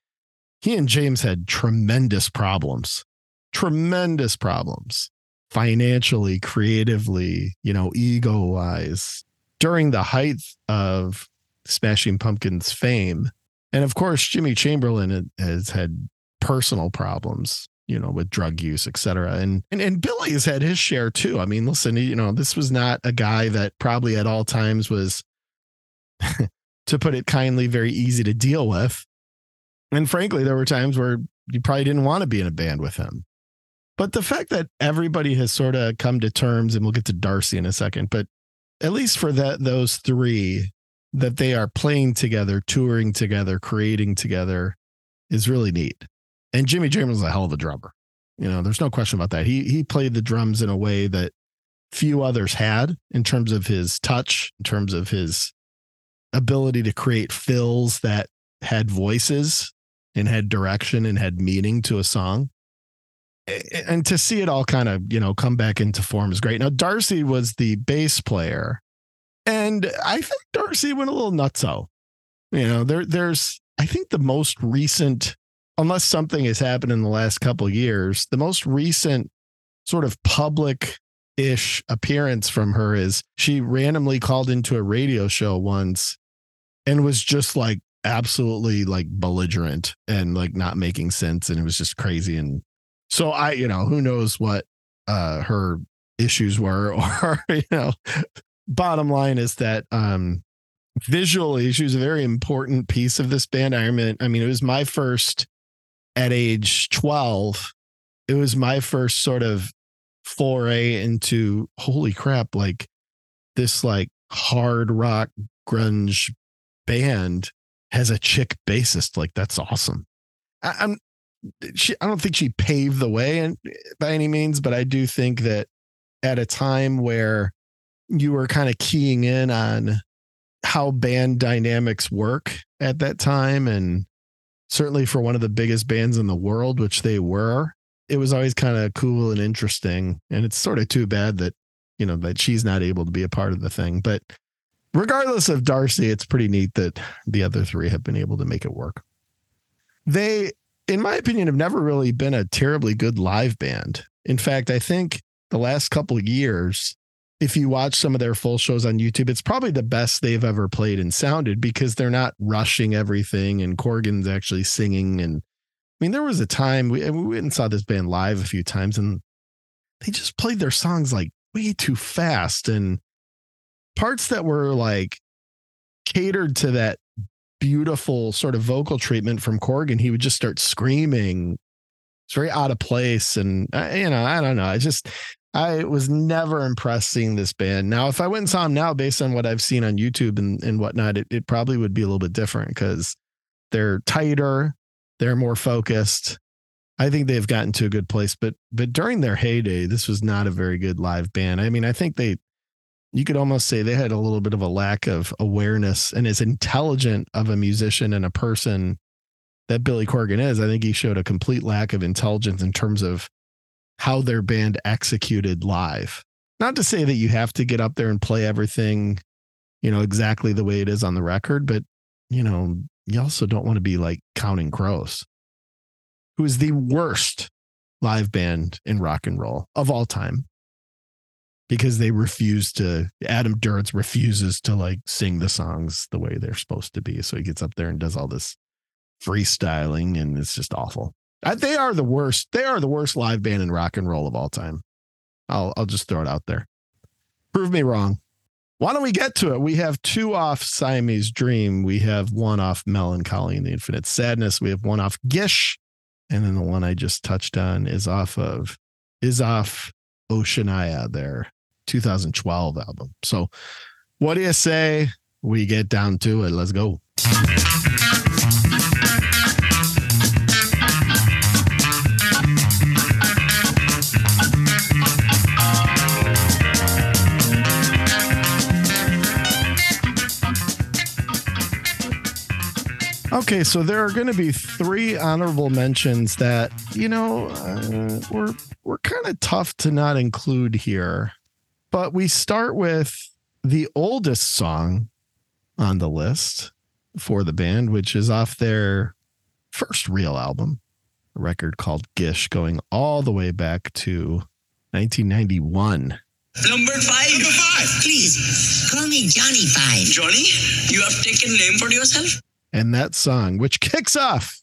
he 0.61 0.75
and 0.75 0.89
James 0.89 1.21
had 1.21 1.47
tremendous 1.47 2.29
problems, 2.29 3.05
tremendous 3.53 4.35
problems 4.35 5.11
financially, 5.51 6.39
creatively, 6.39 7.55
you 7.63 7.71
know, 7.71 7.91
ego 7.95 8.41
wise 8.41 9.23
during 9.59 9.91
the 9.91 10.03
height 10.03 10.41
of 10.69 11.27
Smashing 11.65 12.19
Pumpkins 12.19 12.71
fame. 12.71 13.31
And 13.73 13.83
of 13.83 13.95
course, 13.95 14.27
Jimmy 14.27 14.55
Chamberlin 14.55 15.31
has 15.39 15.69
had 15.71 16.09
personal 16.41 16.89
problems, 16.89 17.67
you 17.87 17.99
know, 17.99 18.11
with 18.11 18.29
drug 18.29 18.61
use, 18.61 18.87
et 18.87 18.97
cetera. 18.97 19.35
And, 19.35 19.63
and, 19.71 19.81
and 19.81 20.01
Billy 20.01 20.31
has 20.31 20.45
had 20.45 20.61
his 20.61 20.79
share 20.79 21.11
too. 21.11 21.39
I 21.39 21.45
mean, 21.45 21.65
listen, 21.65 21.97
you 21.97 22.15
know, 22.15 22.31
this 22.31 22.55
was 22.55 22.71
not 22.71 22.99
a 23.03 23.11
guy 23.11 23.49
that 23.49 23.73
probably 23.79 24.15
at 24.17 24.27
all 24.27 24.45
times 24.45 24.89
was, 24.89 25.23
to 26.87 26.99
put 26.99 27.15
it 27.15 27.25
kindly, 27.25 27.67
very 27.67 27.91
easy 27.91 28.23
to 28.23 28.33
deal 28.33 28.67
with 28.67 29.05
And 29.91 30.09
frankly, 30.09 30.43
there 30.43 30.55
were 30.55 30.65
times 30.65 30.97
where 30.97 31.17
you 31.51 31.61
probably 31.61 31.83
didn't 31.85 32.03
want 32.03 32.21
to 32.21 32.27
be 32.27 32.41
in 32.41 32.47
a 32.47 32.51
band 32.51 32.81
with 32.81 32.97
him. 32.97 33.25
But 33.97 34.13
the 34.13 34.23
fact 34.23 34.49
that 34.49 34.67
everybody 34.79 35.35
has 35.35 35.51
sort 35.51 35.75
of 35.75 35.97
come 35.97 36.19
to 36.19 36.29
terms, 36.29 36.75
and 36.75 36.83
we'll 36.83 36.91
get 36.91 37.05
to 37.05 37.13
Darcy 37.13 37.57
in 37.57 37.65
a 37.65 37.71
second, 37.71 38.09
but 38.09 38.27
at 38.81 38.93
least 38.93 39.17
for 39.17 39.31
that 39.31 39.63
those 39.63 39.97
three, 39.97 40.71
that 41.13 41.37
they 41.37 41.53
are 41.53 41.67
playing 41.67 42.13
together, 42.13 42.61
touring 42.65 43.13
together, 43.13 43.59
creating 43.59 44.15
together 44.15 44.75
is 45.29 45.49
really 45.49 45.71
neat. 45.71 46.05
And 46.53 46.67
Jimmy 46.67 46.89
Chamberlin's 46.89 47.23
a 47.23 47.31
hell 47.31 47.45
of 47.45 47.53
a 47.53 47.57
drummer. 47.57 47.93
You 48.37 48.49
know, 48.49 48.61
there's 48.61 48.81
no 48.81 48.89
question 48.89 49.17
about 49.17 49.29
that. 49.31 49.45
He 49.45 49.63
he 49.63 49.83
played 49.83 50.13
the 50.13 50.21
drums 50.21 50.61
in 50.61 50.69
a 50.69 50.77
way 50.77 51.07
that 51.07 51.31
few 51.91 52.21
others 52.21 52.55
had 52.55 52.97
in 53.11 53.23
terms 53.23 53.51
of 53.51 53.67
his 53.67 53.99
touch, 53.99 54.51
in 54.59 54.63
terms 54.63 54.93
of 54.93 55.09
his 55.09 55.53
ability 56.33 56.83
to 56.83 56.93
create 56.93 57.31
fills 57.31 57.99
that 58.01 58.27
had 58.61 58.91
voices 58.91 59.71
and 60.15 60.27
had 60.27 60.49
direction 60.49 61.05
and 61.05 61.17
had 61.17 61.39
meaning 61.39 61.81
to 61.83 61.97
a 61.97 62.03
song. 62.03 62.49
And 63.87 64.05
to 64.07 64.17
see 64.17 64.41
it 64.41 64.49
all 64.49 64.65
kind 64.65 64.89
of, 64.89 65.13
you 65.13 65.19
know, 65.19 65.35
come 65.35 65.55
back 65.55 65.79
into 65.79 66.01
form 66.01 66.31
is 66.31 66.41
great. 66.41 66.59
Now, 66.59 66.69
Darcy 66.69 67.23
was 67.23 67.53
the 67.53 67.75
bass 67.75 68.19
player, 68.19 68.81
and 69.45 69.91
I 70.03 70.21
think 70.21 70.41
Darcy 70.51 70.93
went 70.93 71.11
a 71.11 71.13
little 71.13 71.31
nutso. 71.31 71.87
You 72.51 72.67
know, 72.67 72.83
there, 72.83 73.05
there's, 73.05 73.61
I 73.79 73.85
think 73.85 74.09
the 74.09 74.19
most 74.19 74.61
recent, 74.63 75.35
unless 75.77 76.03
something 76.03 76.45
has 76.45 76.57
happened 76.57 76.91
in 76.91 77.03
the 77.03 77.09
last 77.09 77.39
couple 77.39 77.69
years, 77.69 78.27
the 78.31 78.37
most 78.37 78.65
recent 78.65 79.29
sort 79.85 80.05
of 80.05 80.21
public 80.23 80.97
ish 81.37 81.83
appearance 81.89 82.49
from 82.49 82.73
her 82.73 82.95
is 82.95 83.21
she 83.37 83.61
randomly 83.61 84.19
called 84.19 84.49
into 84.49 84.77
a 84.77 84.81
radio 84.81 85.27
show 85.27 85.57
once 85.57 86.17
and 86.85 87.03
was 87.03 87.21
just 87.21 87.55
like 87.55 87.79
absolutely 88.05 88.85
like 88.85 89.07
belligerent 89.09 89.95
and 90.07 90.35
like 90.35 90.55
not 90.55 90.77
making 90.77 91.11
sense 91.11 91.49
and 91.49 91.59
it 91.59 91.63
was 91.63 91.77
just 91.77 91.97
crazy 91.97 92.37
and 92.37 92.61
so 93.09 93.31
i 93.31 93.51
you 93.51 93.67
know 93.67 93.85
who 93.85 94.01
knows 94.01 94.39
what 94.39 94.65
uh 95.07 95.41
her 95.41 95.79
issues 96.17 96.59
were 96.59 96.93
or 97.23 97.43
you 97.49 97.63
know 97.71 97.93
bottom 98.67 99.09
line 99.09 99.37
is 99.37 99.55
that 99.55 99.85
um 99.91 100.43
visually 101.01 101.71
she 101.71 101.83
was 101.83 101.95
a 101.95 101.99
very 101.99 102.23
important 102.23 102.87
piece 102.87 103.19
of 103.19 103.29
this 103.29 103.45
band. 103.45 103.75
I 103.75 103.91
mean 103.91 104.15
i 104.19 104.27
mean 104.27 104.41
it 104.41 104.47
was 104.47 104.61
my 104.61 104.83
first 104.83 105.45
at 106.15 106.31
age 106.31 106.89
12 106.89 107.73
it 108.27 108.35
was 108.35 108.55
my 108.55 108.79
first 108.79 109.21
sort 109.21 109.43
of 109.43 109.71
foray 110.23 111.03
into 111.03 111.69
holy 111.79 112.13
crap 112.13 112.55
like 112.55 112.87
this 113.55 113.83
like 113.83 114.09
hard 114.31 114.89
rock 114.89 115.29
grunge 115.67 116.31
band 116.87 117.51
has 117.91 118.09
a 118.09 118.19
chick 118.19 118.55
bassist. 118.67 119.17
Like 119.17 119.31
that's 119.35 119.59
awesome. 119.59 120.05
I, 120.63 120.73
i'm 120.79 120.97
she 121.75 121.95
i 122.01 122.07
don't 122.07 122.21
think 122.21 122.35
she 122.35 122.49
paved 122.49 122.99
the 122.99 123.09
way 123.09 123.39
and 123.39 123.57
by 123.99 124.11
any 124.11 124.27
means 124.27 124.59
but 124.59 124.73
i 124.73 124.83
do 124.83 125.05
think 125.05 125.41
that 125.41 125.67
at 126.23 126.39
a 126.39 126.45
time 126.45 126.97
where 126.97 127.51
you 128.09 128.31
were 128.31 128.47
kind 128.47 128.69
of 128.69 128.77
keying 128.77 129.23
in 129.23 129.51
on 129.51 129.99
how 130.63 130.91
band 130.91 131.39
dynamics 131.39 132.11
work 132.11 132.57
at 132.79 132.99
that 132.99 133.19
time 133.19 133.67
and 133.67 134.05
certainly 134.69 135.05
for 135.05 135.21
one 135.21 135.35
of 135.35 135.41
the 135.41 135.49
biggest 135.49 135.87
bands 135.87 136.17
in 136.17 136.27
the 136.27 136.35
world 136.35 136.79
which 136.79 137.03
they 137.03 137.19
were 137.19 137.75
it 138.09 138.17
was 138.17 138.33
always 138.33 138.53
kind 138.53 138.77
of 138.77 138.93
cool 138.93 139.31
and 139.31 139.39
interesting. 139.39 140.19
And 140.29 140.45
it's 140.45 140.57
sort 140.57 140.79
of 140.79 140.87
too 140.87 141.07
bad 141.07 141.37
that, 141.39 141.53
you 141.97 142.05
know, 142.05 142.15
that 142.17 142.39
she's 142.39 142.63
not 142.63 142.83
able 142.83 143.05
to 143.05 143.11
be 143.11 143.23
a 143.23 143.29
part 143.29 143.51
of 143.51 143.61
the 143.61 143.69
thing. 143.69 144.01
But 144.01 144.21
regardless 144.93 145.49
of 145.49 145.63
Darcy, 145.63 146.09
it's 146.09 146.25
pretty 146.25 146.47
neat 146.47 146.73
that 146.75 146.99
the 147.25 147.43
other 147.43 147.65
three 147.65 147.89
have 147.89 148.03
been 148.03 148.15
able 148.15 148.37
to 148.37 148.45
make 148.45 148.65
it 148.65 148.73
work. 148.73 149.03
They, 150.05 150.51
in 150.87 151.01
my 151.01 151.15
opinion, 151.15 151.47
have 151.47 151.55
never 151.55 151.79
really 151.79 152.11
been 152.11 152.33
a 152.33 152.45
terribly 152.45 152.93
good 152.93 153.17
live 153.17 153.57
band. 153.57 154.05
In 154.25 154.37
fact, 154.37 154.69
I 154.69 154.79
think 154.79 155.21
the 155.49 155.57
last 155.57 155.89
couple 155.89 156.17
of 156.17 156.27
years, 156.27 156.95
if 157.39 157.57
you 157.57 157.69
watch 157.69 157.95
some 157.95 158.15
of 158.15 158.19
their 158.19 158.35
full 158.35 158.57
shows 158.57 158.85
on 158.85 158.99
YouTube, 158.99 159.29
it's 159.29 159.41
probably 159.41 159.71
the 159.71 159.83
best 159.83 160.21
they've 160.21 160.43
ever 160.43 160.67
played 160.67 160.99
and 160.99 161.13
sounded 161.13 161.59
because 161.59 161.95
they're 161.95 162.09
not 162.09 162.33
rushing 162.39 162.93
everything 162.95 163.61
and 163.61 163.77
Corgan's 163.77 164.27
actually 164.27 164.63
singing 164.63 165.21
and 165.21 165.41
I 166.01 166.03
mean, 166.03 166.11
there 166.11 166.23
was 166.23 166.41
a 166.41 166.45
time 166.45 166.89
we, 166.89 167.09
we 167.09 167.23
went 167.23 167.43
and 167.43 167.53
saw 167.53 167.69
this 167.69 167.85
band 167.85 168.09
live 168.09 168.41
a 168.41 168.45
few 168.45 168.63
times 168.63 168.97
and 168.97 169.21
they 170.01 170.11
just 170.11 170.37
played 170.37 170.59
their 170.59 170.71
songs 170.71 171.13
like 171.13 171.31
way 171.53 171.71
too 171.71 171.95
fast 171.95 172.67
and 172.67 172.99
parts 173.95 174.27
that 174.27 174.43
were 174.43 174.73
like 174.73 175.17
catered 176.05 176.57
to 176.57 176.71
that 176.71 176.99
beautiful 177.59 178.31
sort 178.31 178.55
of 178.55 178.61
vocal 178.61 178.97
treatment 178.97 179.41
from 179.41 179.59
Corgan. 179.59 179.99
He 179.99 180.11
would 180.11 180.21
just 180.21 180.35
start 180.35 180.59
screaming. 180.59 181.57
It's 182.27 182.35
very 182.35 182.49
out 182.49 182.71
of 182.71 182.79
place. 182.79 183.37
And, 183.37 183.67
uh, 183.73 183.91
you 183.93 184.09
know, 184.09 184.23
I 184.23 184.41
don't 184.41 184.55
know. 184.55 184.65
I 184.65 184.77
just, 184.77 185.07
I 185.53 185.83
was 185.83 186.09
never 186.09 186.65
impressed 186.65 187.09
seeing 187.11 187.35
this 187.35 187.53
band. 187.53 187.89
Now, 187.89 188.07
if 188.07 188.19
I 188.19 188.27
went 188.27 188.41
and 188.43 188.49
saw 188.49 188.63
them 188.63 188.73
now, 188.73 188.93
based 188.93 189.21
on 189.21 189.33
what 189.33 189.45
I've 189.45 189.61
seen 189.61 189.83
on 189.83 189.97
YouTube 189.97 190.37
and, 190.39 190.61
and 190.63 190.79
whatnot, 190.79 191.17
it, 191.17 191.27
it 191.29 191.47
probably 191.47 191.77
would 191.77 191.93
be 191.93 192.01
a 192.01 192.05
little 192.05 192.19
bit 192.19 192.33
different 192.33 192.69
because 192.69 193.15
they're 193.71 193.99
tighter. 194.01 194.75
They're 195.19 195.35
more 195.35 195.55
focused. 195.55 196.37
I 196.97 197.09
think 197.09 197.27
they've 197.27 197.47
gotten 197.47 197.71
to 197.73 197.85
a 197.85 197.89
good 197.89 198.07
place, 198.07 198.35
but 198.35 198.55
but 198.71 198.93
during 198.93 199.19
their 199.19 199.35
heyday, 199.35 199.85
this 199.85 200.07
was 200.07 200.23
not 200.23 200.47
a 200.47 200.51
very 200.51 200.77
good 200.77 200.97
live 200.97 201.33
band. 201.33 201.59
I 201.59 201.69
mean, 201.69 201.83
I 201.83 201.91
think 201.91 202.15
they 202.15 202.37
you 203.13 203.23
could 203.23 203.37
almost 203.37 203.67
say 203.67 203.81
they 203.81 203.95
had 203.95 204.11
a 204.11 204.17
little 204.17 204.41
bit 204.41 204.53
of 204.53 204.61
a 204.61 204.67
lack 204.67 205.07
of 205.07 205.33
awareness 205.39 206.11
and 206.11 206.27
as 206.27 206.41
intelligent 206.41 207.27
of 207.33 207.49
a 207.49 207.55
musician 207.55 208.13
and 208.13 208.25
a 208.25 208.31
person 208.31 208.97
that 209.67 209.83
Billy 209.83 210.05
Corgan 210.05 210.39
is, 210.39 210.59
I 210.59 210.67
think 210.67 210.83
he 210.83 210.91
showed 210.91 211.17
a 211.17 211.23
complete 211.23 211.63
lack 211.63 211.93
of 211.93 212.03
intelligence 212.03 212.61
in 212.61 212.71
terms 212.71 213.01
of 213.01 213.27
how 213.99 214.21
their 214.21 214.41
band 214.41 214.79
executed 214.85 215.63
live. 215.63 216.23
Not 216.59 216.75
to 216.75 216.83
say 216.83 217.03
that 217.03 217.13
you 217.13 217.29
have 217.29 217.53
to 217.53 217.65
get 217.65 217.81
up 217.81 217.95
there 217.95 218.09
and 218.09 218.21
play 218.21 218.45
everything, 218.45 219.19
you 219.81 219.91
know, 219.91 220.01
exactly 220.01 220.53
the 220.53 220.63
way 220.63 220.81
it 220.81 220.89
is 220.89 221.03
on 221.03 221.15
the 221.15 221.23
record, 221.23 221.65
but 221.65 221.83
you 222.29 222.43
know, 222.43 222.77
you 223.05 223.21
also 223.21 223.45
don't 223.45 223.65
want 223.65 223.77
to 223.77 223.81
be 223.81 223.97
like 223.97 224.19
Counting 224.35 224.71
Crows, 224.71 225.25
who 226.37 226.45
is 226.45 226.57
the 226.57 226.71
worst 226.71 227.49
live 228.01 228.31
band 228.31 228.79
in 228.85 228.99
rock 228.99 229.25
and 229.25 229.39
roll 229.39 229.67
of 229.75 229.89
all 229.89 230.05
time 230.05 230.45
because 231.67 231.97
they 231.97 232.11
refuse 232.11 232.71
to 232.73 233.09
Adam 233.27 233.55
Duritz 233.59 233.93
refuses 233.93 234.61
to 234.61 234.75
like 234.75 234.99
sing 235.07 235.39
the 235.39 235.49
songs 235.49 236.07
the 236.11 236.19
way 236.19 236.37
they're 236.39 236.53
supposed 236.53 236.93
to 236.93 237.01
be. 237.01 237.21
So 237.21 237.37
he 237.37 237.43
gets 237.43 237.61
up 237.61 237.75
there 237.75 237.89
and 237.89 237.99
does 237.99 238.15
all 238.15 238.27
this 238.27 238.55
freestyling 239.23 240.19
and 240.19 240.37
it's 240.37 240.53
just 240.53 240.73
awful. 240.73 241.13
they 241.57 241.75
are 241.75 241.93
the 241.93 242.03
worst. 242.03 242.49
They 242.51 242.63
are 242.63 242.79
the 242.79 242.87
worst 242.87 243.15
live 243.15 243.41
band 243.41 243.63
in 243.63 243.71
rock 243.71 243.97
and 243.97 244.07
roll 244.07 244.27
of 244.27 244.35
all 244.35 244.49
time. 244.49 244.81
I'll 245.49 245.73
I'll 245.77 245.85
just 245.85 246.07
throw 246.07 246.21
it 246.21 246.27
out 246.27 246.43
there. 246.47 246.67
Prove 247.53 247.71
me 247.71 247.83
wrong. 247.83 248.19
Why 248.77 248.91
don't 248.91 249.03
we 249.03 249.13
get 249.13 249.35
to 249.35 249.53
it? 249.53 249.61
We 249.61 249.75
have 249.75 250.01
two 250.01 250.33
off 250.33 250.61
Siamese 250.61 251.31
Dream. 251.31 251.83
We 251.83 251.99
have 251.99 252.33
one 252.33 252.59
off 252.59 252.83
Melancholy 252.85 253.55
and 253.55 253.65
the 253.65 253.71
Infinite 253.71 254.05
Sadness. 254.05 254.59
We 254.59 254.69
have 254.69 254.83
one 254.83 254.99
off 254.99 255.17
Gish. 255.27 255.79
And 256.29 256.43
then 256.43 256.55
the 256.55 256.61
one 256.61 256.83
I 256.83 256.93
just 256.93 257.23
touched 257.23 257.55
on 257.55 257.87
is 257.87 258.07
off 258.07 258.37
of 258.37 258.77
is 259.21 259.39
off 259.39 259.93
Oceania, 260.29 261.07
their 261.09 261.47
2012 261.87 262.77
album. 262.77 263.13
So 263.23 263.49
what 264.19 264.35
do 264.35 264.41
you 264.41 264.53
say 264.53 265.09
we 265.41 265.65
get 265.65 265.89
down 265.89 266.17
to 266.19 266.43
it? 266.43 266.51
Let's 266.51 266.71
go. 266.71 267.01
Okay, 283.35 283.65
so 283.65 283.83
there 283.83 284.03
are 284.03 284.11
going 284.11 284.27
to 284.27 284.33
be 284.33 284.53
three 284.53 285.17
honorable 285.17 285.69
mentions 285.69 286.37
that 286.37 286.71
you 286.93 287.09
know 287.09 287.47
uh, 287.49 288.21
we're 288.31 288.53
we're 288.85 288.97
kind 288.99 289.25
of 289.25 289.37
tough 289.41 289.75
to 289.77 289.91
not 289.91 290.15
include 290.15 290.73
here, 290.73 291.33
but 291.95 292.13
we 292.13 292.27
start 292.27 292.75
with 292.75 293.29
the 293.63 293.87
oldest 293.95 294.53
song 294.53 295.07
on 295.77 295.97
the 295.97 296.09
list 296.09 296.73
for 297.17 297.41
the 297.41 297.53
band, 297.53 297.89
which 297.89 298.17
is 298.17 298.29
off 298.29 298.57
their 298.57 299.15
first 299.71 300.09
real 300.09 300.35
album, 300.35 300.81
a 301.37 301.41
record 301.41 301.77
called 301.77 302.05
Gish, 302.13 302.49
going 302.49 302.81
all 302.91 303.21
the 303.21 303.31
way 303.31 303.51
back 303.51 303.93
to 303.93 304.43
1991. 304.91 306.19
Number 306.69 306.91
five. 306.91 307.31
Number 307.31 307.45
five. 307.45 307.87
Please, 308.01 308.89
call 308.91 309.07
me 309.07 309.29
Johnny 309.29 309.65
Five. 309.65 310.03
Johnny, 310.07 310.43
you 310.89 311.01
have 311.01 311.23
taken 311.23 311.53
name 311.53 311.77
for 311.79 311.89
yourself? 311.89 312.41
And 312.73 312.93
that 312.93 313.15
song, 313.15 313.57
which 313.57 313.79
kicks 313.79 314.17
off 314.17 314.61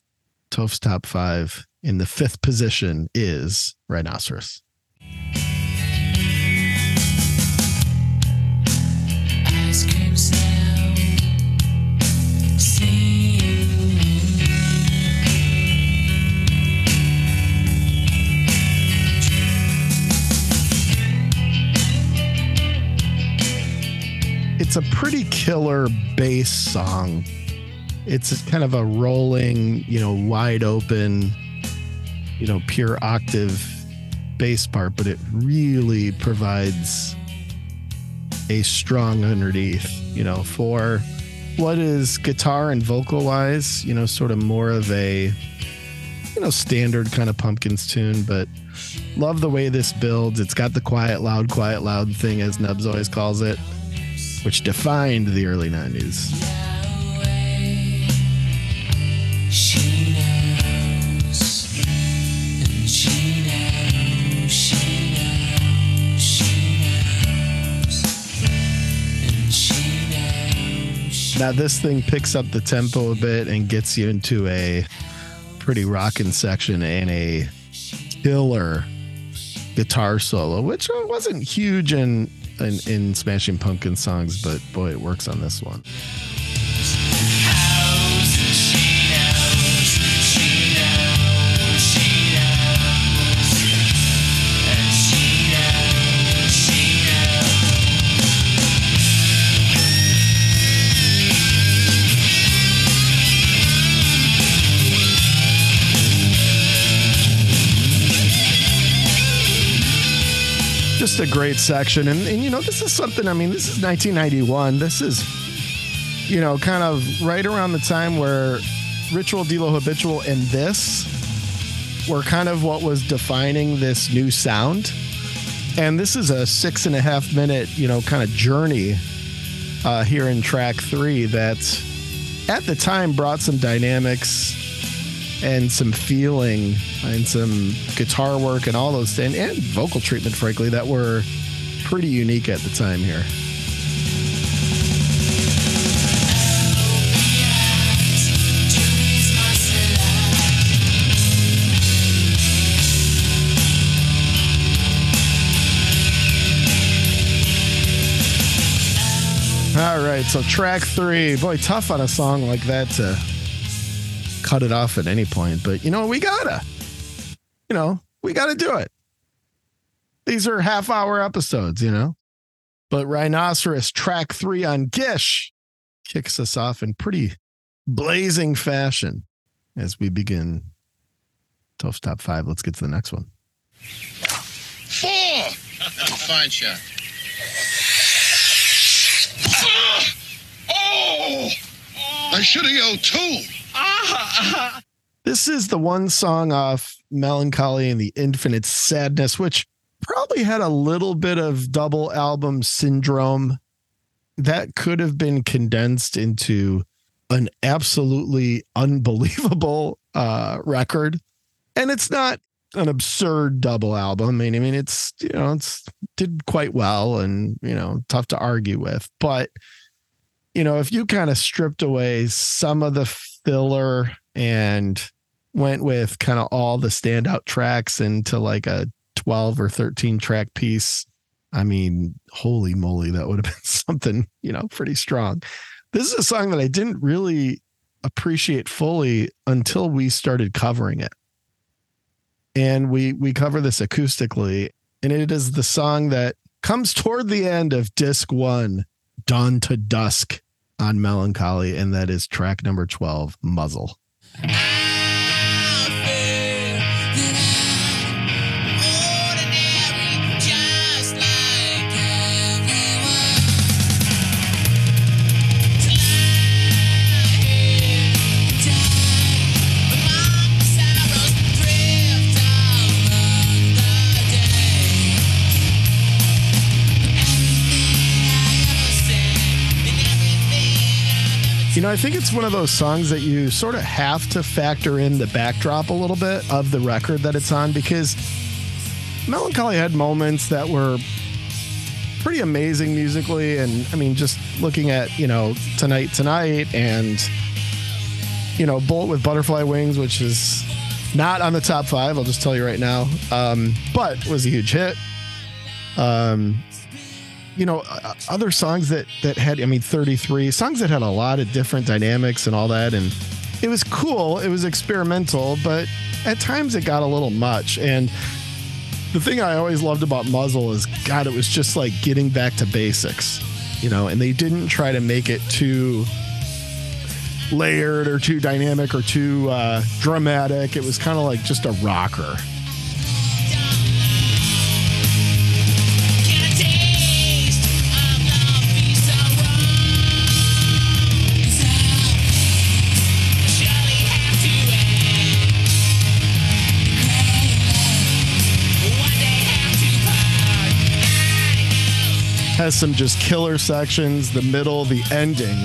Toph's 0.50 0.78
top 0.78 1.06
five 1.06 1.66
in 1.82 1.96
the 1.96 2.04
fifth 2.04 2.42
position, 2.42 3.08
is 3.14 3.74
Rhinoceros. 3.88 4.62
it's 24.74 24.88
a 24.88 24.96
pretty 24.96 25.24
killer 25.24 25.86
bass 26.16 26.48
song. 26.48 27.22
It's 28.06 28.40
kind 28.48 28.64
of 28.64 28.72
a 28.72 28.82
rolling, 28.82 29.84
you 29.84 30.00
know, 30.00 30.14
wide 30.14 30.62
open, 30.62 31.30
you 32.38 32.46
know, 32.46 32.62
pure 32.68 32.98
octave 33.02 33.62
bass 34.38 34.66
part, 34.66 34.96
but 34.96 35.06
it 35.06 35.18
really 35.30 36.12
provides 36.12 37.14
a 38.50 38.62
strong 38.62 39.24
underneath, 39.24 39.90
you 40.14 40.24
know, 40.24 40.42
for 40.42 41.00
what 41.56 41.78
is 41.78 42.18
guitar 42.18 42.70
and 42.70 42.82
vocal 42.82 43.24
wise, 43.24 43.84
you 43.84 43.94
know, 43.94 44.06
sort 44.06 44.30
of 44.30 44.42
more 44.42 44.70
of 44.70 44.90
a, 44.90 45.32
you 46.34 46.40
know, 46.40 46.50
standard 46.50 47.12
kind 47.12 47.28
of 47.28 47.36
pumpkins 47.36 47.86
tune, 47.86 48.22
but 48.22 48.48
love 49.16 49.40
the 49.40 49.50
way 49.50 49.68
this 49.68 49.92
builds. 49.92 50.40
It's 50.40 50.54
got 50.54 50.72
the 50.72 50.80
quiet, 50.80 51.20
loud, 51.20 51.50
quiet, 51.50 51.82
loud 51.82 52.14
thing, 52.14 52.40
as 52.40 52.58
Nubs 52.58 52.86
always 52.86 53.08
calls 53.08 53.42
it, 53.42 53.58
which 54.44 54.62
defined 54.62 55.28
the 55.28 55.46
early 55.46 55.70
90s. 55.70 56.61
Now, 71.42 71.50
this 71.50 71.80
thing 71.80 72.02
picks 72.02 72.36
up 72.36 72.48
the 72.52 72.60
tempo 72.60 73.10
a 73.10 73.16
bit 73.16 73.48
and 73.48 73.68
gets 73.68 73.98
you 73.98 74.08
into 74.08 74.46
a 74.46 74.86
pretty 75.58 75.84
rocking 75.84 76.30
section 76.30 76.84
and 76.84 77.10
a 77.10 77.48
killer 78.22 78.84
guitar 79.74 80.20
solo, 80.20 80.60
which 80.60 80.88
wasn't 81.06 81.42
huge 81.42 81.92
in, 81.94 82.30
in, 82.60 82.78
in 82.86 83.12
Smashing 83.16 83.58
Pumpkin 83.58 83.96
songs, 83.96 84.40
but 84.40 84.60
boy, 84.72 84.92
it 84.92 85.00
works 85.00 85.26
on 85.26 85.40
this 85.40 85.60
one. 85.60 85.82
Just 111.02 111.18
a 111.18 111.26
great 111.26 111.56
section. 111.56 112.06
And, 112.06 112.28
and, 112.28 112.44
you 112.44 112.48
know, 112.48 112.60
this 112.60 112.80
is 112.80 112.92
something, 112.92 113.26
I 113.26 113.32
mean, 113.32 113.50
this 113.50 113.66
is 113.66 113.82
1991. 113.82 114.78
This 114.78 115.00
is, 115.00 116.30
you 116.30 116.40
know, 116.40 116.56
kind 116.58 116.84
of 116.84 117.02
right 117.20 117.44
around 117.44 117.72
the 117.72 117.80
time 117.80 118.18
where 118.18 118.60
Ritual 119.12 119.42
de 119.42 119.58
lo 119.58 119.72
Habitual, 119.72 120.20
and 120.20 120.42
this 120.42 122.06
were 122.08 122.22
kind 122.22 122.48
of 122.48 122.62
what 122.62 122.84
was 122.84 123.04
defining 123.04 123.80
this 123.80 124.14
new 124.14 124.30
sound. 124.30 124.92
And 125.76 125.98
this 125.98 126.14
is 126.14 126.30
a 126.30 126.46
six 126.46 126.86
and 126.86 126.94
a 126.94 127.00
half 127.00 127.34
minute, 127.34 127.76
you 127.76 127.88
know, 127.88 128.00
kind 128.02 128.22
of 128.22 128.28
journey 128.28 128.94
uh, 129.84 130.04
here 130.04 130.28
in 130.28 130.40
track 130.40 130.76
three 130.76 131.24
that 131.24 131.84
at 132.48 132.62
the 132.62 132.76
time 132.76 133.10
brought 133.10 133.40
some 133.40 133.56
dynamics 133.56 134.61
and 135.42 135.70
some 135.70 135.92
feeling 135.92 136.74
and 137.04 137.26
some 137.26 137.74
guitar 137.96 138.38
work 138.38 138.66
and 138.66 138.76
all 138.76 138.92
those 138.92 139.12
things 139.12 139.36
and 139.36 139.56
vocal 139.58 140.00
treatment 140.00 140.34
frankly 140.34 140.68
that 140.68 140.86
were 140.86 141.22
pretty 141.84 142.06
unique 142.08 142.48
at 142.48 142.60
the 142.60 142.70
time 142.70 143.00
here. 143.00 143.24
All 159.74 159.98
right 159.98 160.24
so 160.24 160.42
track 160.42 160.82
three. 160.82 161.36
Boy 161.36 161.56
tough 161.56 161.90
on 161.90 162.00
a 162.00 162.08
song 162.08 162.42
like 162.46 162.62
that 162.62 162.88
to 162.90 163.18
cut 164.52 164.62
it 164.62 164.70
off 164.70 164.98
at 164.98 165.06
any 165.06 165.24
point 165.24 165.64
but 165.64 165.82
you 165.82 165.90
know 165.90 166.06
we 166.06 166.20
gotta 166.20 166.60
you 167.70 167.74
know 167.74 167.98
we 168.22 168.34
gotta 168.34 168.54
do 168.54 168.76
it 168.76 168.92
these 170.26 170.46
are 170.46 170.60
half 170.60 170.90
hour 170.90 171.22
episodes 171.22 171.82
you 171.82 171.90
know 171.90 172.14
but 172.90 173.06
rhinoceros 173.06 173.90
track 173.90 174.30
three 174.34 174.62
on 174.62 174.84
gish 174.84 175.54
kicks 176.06 176.38
us 176.38 176.54
off 176.54 176.82
in 176.82 176.92
pretty 176.92 177.32
blazing 177.86 178.54
fashion 178.54 179.24
as 179.74 179.98
we 179.98 180.10
begin 180.10 180.62
Toph's 181.78 181.98
top 181.98 182.20
five 182.20 182.46
let's 182.46 182.60
get 182.60 182.74
to 182.74 182.84
the 182.84 182.88
next 182.88 183.10
one 183.10 183.30
Four. 183.72 185.10
That's 185.78 185.98
a 185.98 186.14
Fine 186.28 186.50
shot. 186.50 186.78
Oh! 190.68 191.48
I 192.34 192.42
should 192.42 192.66
have 192.66 192.70
yelled 192.70 193.02
two. 193.02 193.61
This 195.24 195.46
is 195.46 195.68
the 195.68 195.78
one 195.78 196.08
song 196.08 196.50
off 196.50 196.96
Melancholy 197.10 197.90
and 197.90 198.00
the 198.00 198.12
Infinite 198.16 198.64
Sadness, 198.64 199.38
which 199.38 199.68
probably 200.00 200.42
had 200.42 200.60
a 200.60 200.68
little 200.68 201.14
bit 201.14 201.38
of 201.38 201.70
double 201.70 202.12
album 202.12 202.62
syndrome 202.64 203.58
that 204.36 204.74
could 204.74 204.98
have 204.98 205.16
been 205.16 205.44
condensed 205.44 206.16
into 206.16 206.82
an 207.30 207.48
absolutely 207.62 208.64
unbelievable 208.74 209.98
uh, 210.14 210.58
record. 210.64 211.20
And 211.76 211.90
it's 211.90 212.10
not 212.10 212.40
an 212.74 212.88
absurd 212.88 213.60
double 213.60 213.96
album. 213.96 214.28
I 214.28 214.32
mean, 214.32 214.56
I 214.56 214.58
mean, 214.58 214.74
it's 214.74 215.12
you 215.20 215.28
know, 215.28 215.52
it's 215.52 215.84
did 216.16 216.46
quite 216.46 216.74
well 216.74 217.20
and 217.20 217.58
you 217.62 217.74
know, 217.74 218.02
tough 218.08 218.26
to 218.28 218.38
argue 218.38 218.80
with. 218.80 219.08
But 219.20 219.50
you 220.52 220.64
know, 220.64 220.78
if 220.78 220.90
you 220.90 221.06
kind 221.06 221.30
of 221.30 221.38
stripped 221.38 221.82
away 221.82 222.26
some 222.26 222.82
of 222.82 222.94
the 222.94 223.06
filler 223.44 224.10
and 224.34 225.02
went 225.54 225.84
with 225.84 226.18
kind 226.18 226.38
of 226.38 226.48
all 226.50 226.78
the 226.78 226.88
standout 226.88 227.44
tracks 227.44 228.00
into 228.00 228.38
like 228.38 228.66
a 228.66 228.86
12 229.16 229.60
or 229.60 229.68
13 229.68 230.18
track 230.18 230.54
piece, 230.54 231.06
I 231.52 231.64
mean, 231.64 232.18
holy 232.30 232.74
moly, 232.74 233.10
that 233.10 233.28
would 233.28 233.44
have 233.44 233.54
been 233.54 233.62
something, 233.62 234.26
you 234.40 234.52
know, 234.52 234.68
pretty 234.70 234.94
strong. 234.94 235.42
This 235.92 236.06
is 236.12 236.14
a 236.14 236.22
song 236.22 236.50
that 236.50 236.60
I 236.60 236.68
didn't 236.68 237.02
really 237.02 237.60
appreciate 238.02 238.68
fully 238.68 239.28
until 239.46 239.90
we 239.90 240.08
started 240.08 240.54
covering 240.54 241.00
it. 241.00 241.12
And 242.54 242.90
we 242.90 243.14
we 243.14 243.32
cover 243.32 243.62
this 243.62 243.80
acoustically, 243.80 244.70
and 245.02 245.10
it 245.10 245.30
is 245.30 245.52
the 245.52 245.62
song 245.62 246.10
that 246.10 246.36
comes 246.62 246.92
toward 246.92 247.28
the 247.28 247.48
end 247.48 247.72
of 247.72 247.94
disc 247.94 248.30
1, 248.30 248.84
Dawn 249.24 249.60
to 249.60 249.76
Dusk 249.78 250.42
on 250.82 251.00
Melancholy, 251.00 251.76
and 251.76 251.94
that 251.94 252.10
is 252.10 252.26
track 252.26 252.62
number 252.62 252.86
12, 252.86 253.38
Muzzle. 253.42 253.98
I 281.92 281.96
think 281.96 282.14
it's 282.14 282.32
one 282.32 282.46
of 282.46 282.52
those 282.52 282.70
songs 282.70 283.10
that 283.10 283.20
you 283.20 283.50
sort 283.50 283.74
of 283.74 283.82
have 283.82 284.26
to 284.30 284.42
factor 284.42 284.98
in 284.98 285.18
the 285.18 285.26
backdrop 285.26 285.90
a 285.90 285.92
little 285.92 286.16
bit 286.16 286.50
of 286.50 286.70
the 286.70 286.80
record 286.80 287.20
that 287.20 287.34
it's 287.34 287.52
on 287.52 287.72
because 287.72 288.16
Melancholy 289.28 289.76
had 289.76 289.92
moments 289.92 290.48
that 290.48 290.66
were 290.66 290.96
pretty 292.22 292.40
amazing 292.40 292.94
musically. 292.94 293.58
And 293.58 293.86
I 293.92 293.96
mean, 293.96 294.14
just 294.14 294.38
looking 294.58 294.90
at, 294.90 295.18
you 295.18 295.26
know, 295.26 295.52
Tonight 295.76 296.14
Tonight 296.14 296.74
and, 296.74 297.22
you 298.56 298.64
know, 298.64 298.80
Bullet 298.80 299.08
with 299.08 299.22
Butterfly 299.22 299.62
Wings, 299.62 299.98
which 299.98 300.22
is 300.22 300.64
not 301.14 301.42
on 301.42 301.52
the 301.52 301.60
top 301.60 301.84
five, 301.84 302.16
I'll 302.16 302.24
just 302.24 302.40
tell 302.40 302.56
you 302.56 302.64
right 302.64 302.80
now, 302.80 303.06
um, 303.30 303.74
but 303.94 304.24
was 304.28 304.46
a 304.46 304.48
huge 304.48 304.72
hit. 304.72 304.96
Um, 305.98 306.56
you 307.56 307.66
know 307.66 307.82
uh, 307.88 308.14
other 308.30 308.50
songs 308.50 308.88
that 308.88 309.06
that 309.22 309.36
had 309.36 309.60
i 309.60 309.66
mean 309.66 309.80
33 309.80 310.50
songs 310.50 310.80
that 310.80 310.90
had 310.90 311.02
a 311.02 311.08
lot 311.08 311.38
of 311.38 311.50
different 311.52 311.86
dynamics 311.86 312.46
and 312.46 312.56
all 312.56 312.68
that 312.68 312.94
and 312.94 313.14
it 313.62 313.68
was 313.68 313.84
cool 313.84 314.38
it 314.38 314.48
was 314.48 314.64
experimental 314.64 315.56
but 315.62 315.88
at 316.24 316.40
times 316.40 316.74
it 316.74 316.84
got 316.84 317.02
a 317.02 317.06
little 317.06 317.30
much 317.30 317.78
and 317.78 318.08
the 319.12 319.20
thing 319.20 319.40
i 319.40 319.56
always 319.56 319.82
loved 319.82 320.02
about 320.02 320.26
muzzle 320.28 320.72
is 320.72 320.86
god 321.04 321.26
it 321.26 321.32
was 321.34 321.46
just 321.46 321.76
like 321.76 321.92
getting 322.02 322.28
back 322.28 322.54
to 322.54 322.64
basics 322.66 323.42
you 323.82 323.90
know, 323.90 324.06
and 324.06 324.20
they 324.20 324.32
didn't 324.32 324.68
try 324.68 324.92
to 324.92 325.00
make 325.00 325.28
it 325.28 325.42
too 325.48 326.04
layered 327.50 328.06
or 328.06 328.18
too 328.18 328.40
dynamic 328.40 328.94
or 328.94 329.02
too 329.02 329.50
uh, 329.50 329.82
dramatic. 330.00 330.76
It 330.76 330.84
was 330.84 330.98
kind 330.98 331.18
of 331.18 331.24
like 331.24 331.42
just 331.42 331.66
a 331.66 331.72
rocker. 331.84 332.36
Has 352.62 352.76
some 352.76 352.92
just 352.92 353.18
killer 353.18 353.58
sections. 353.58 354.32
The 354.32 354.40
middle, 354.40 354.84
the 354.84 355.02
ending, 355.10 355.58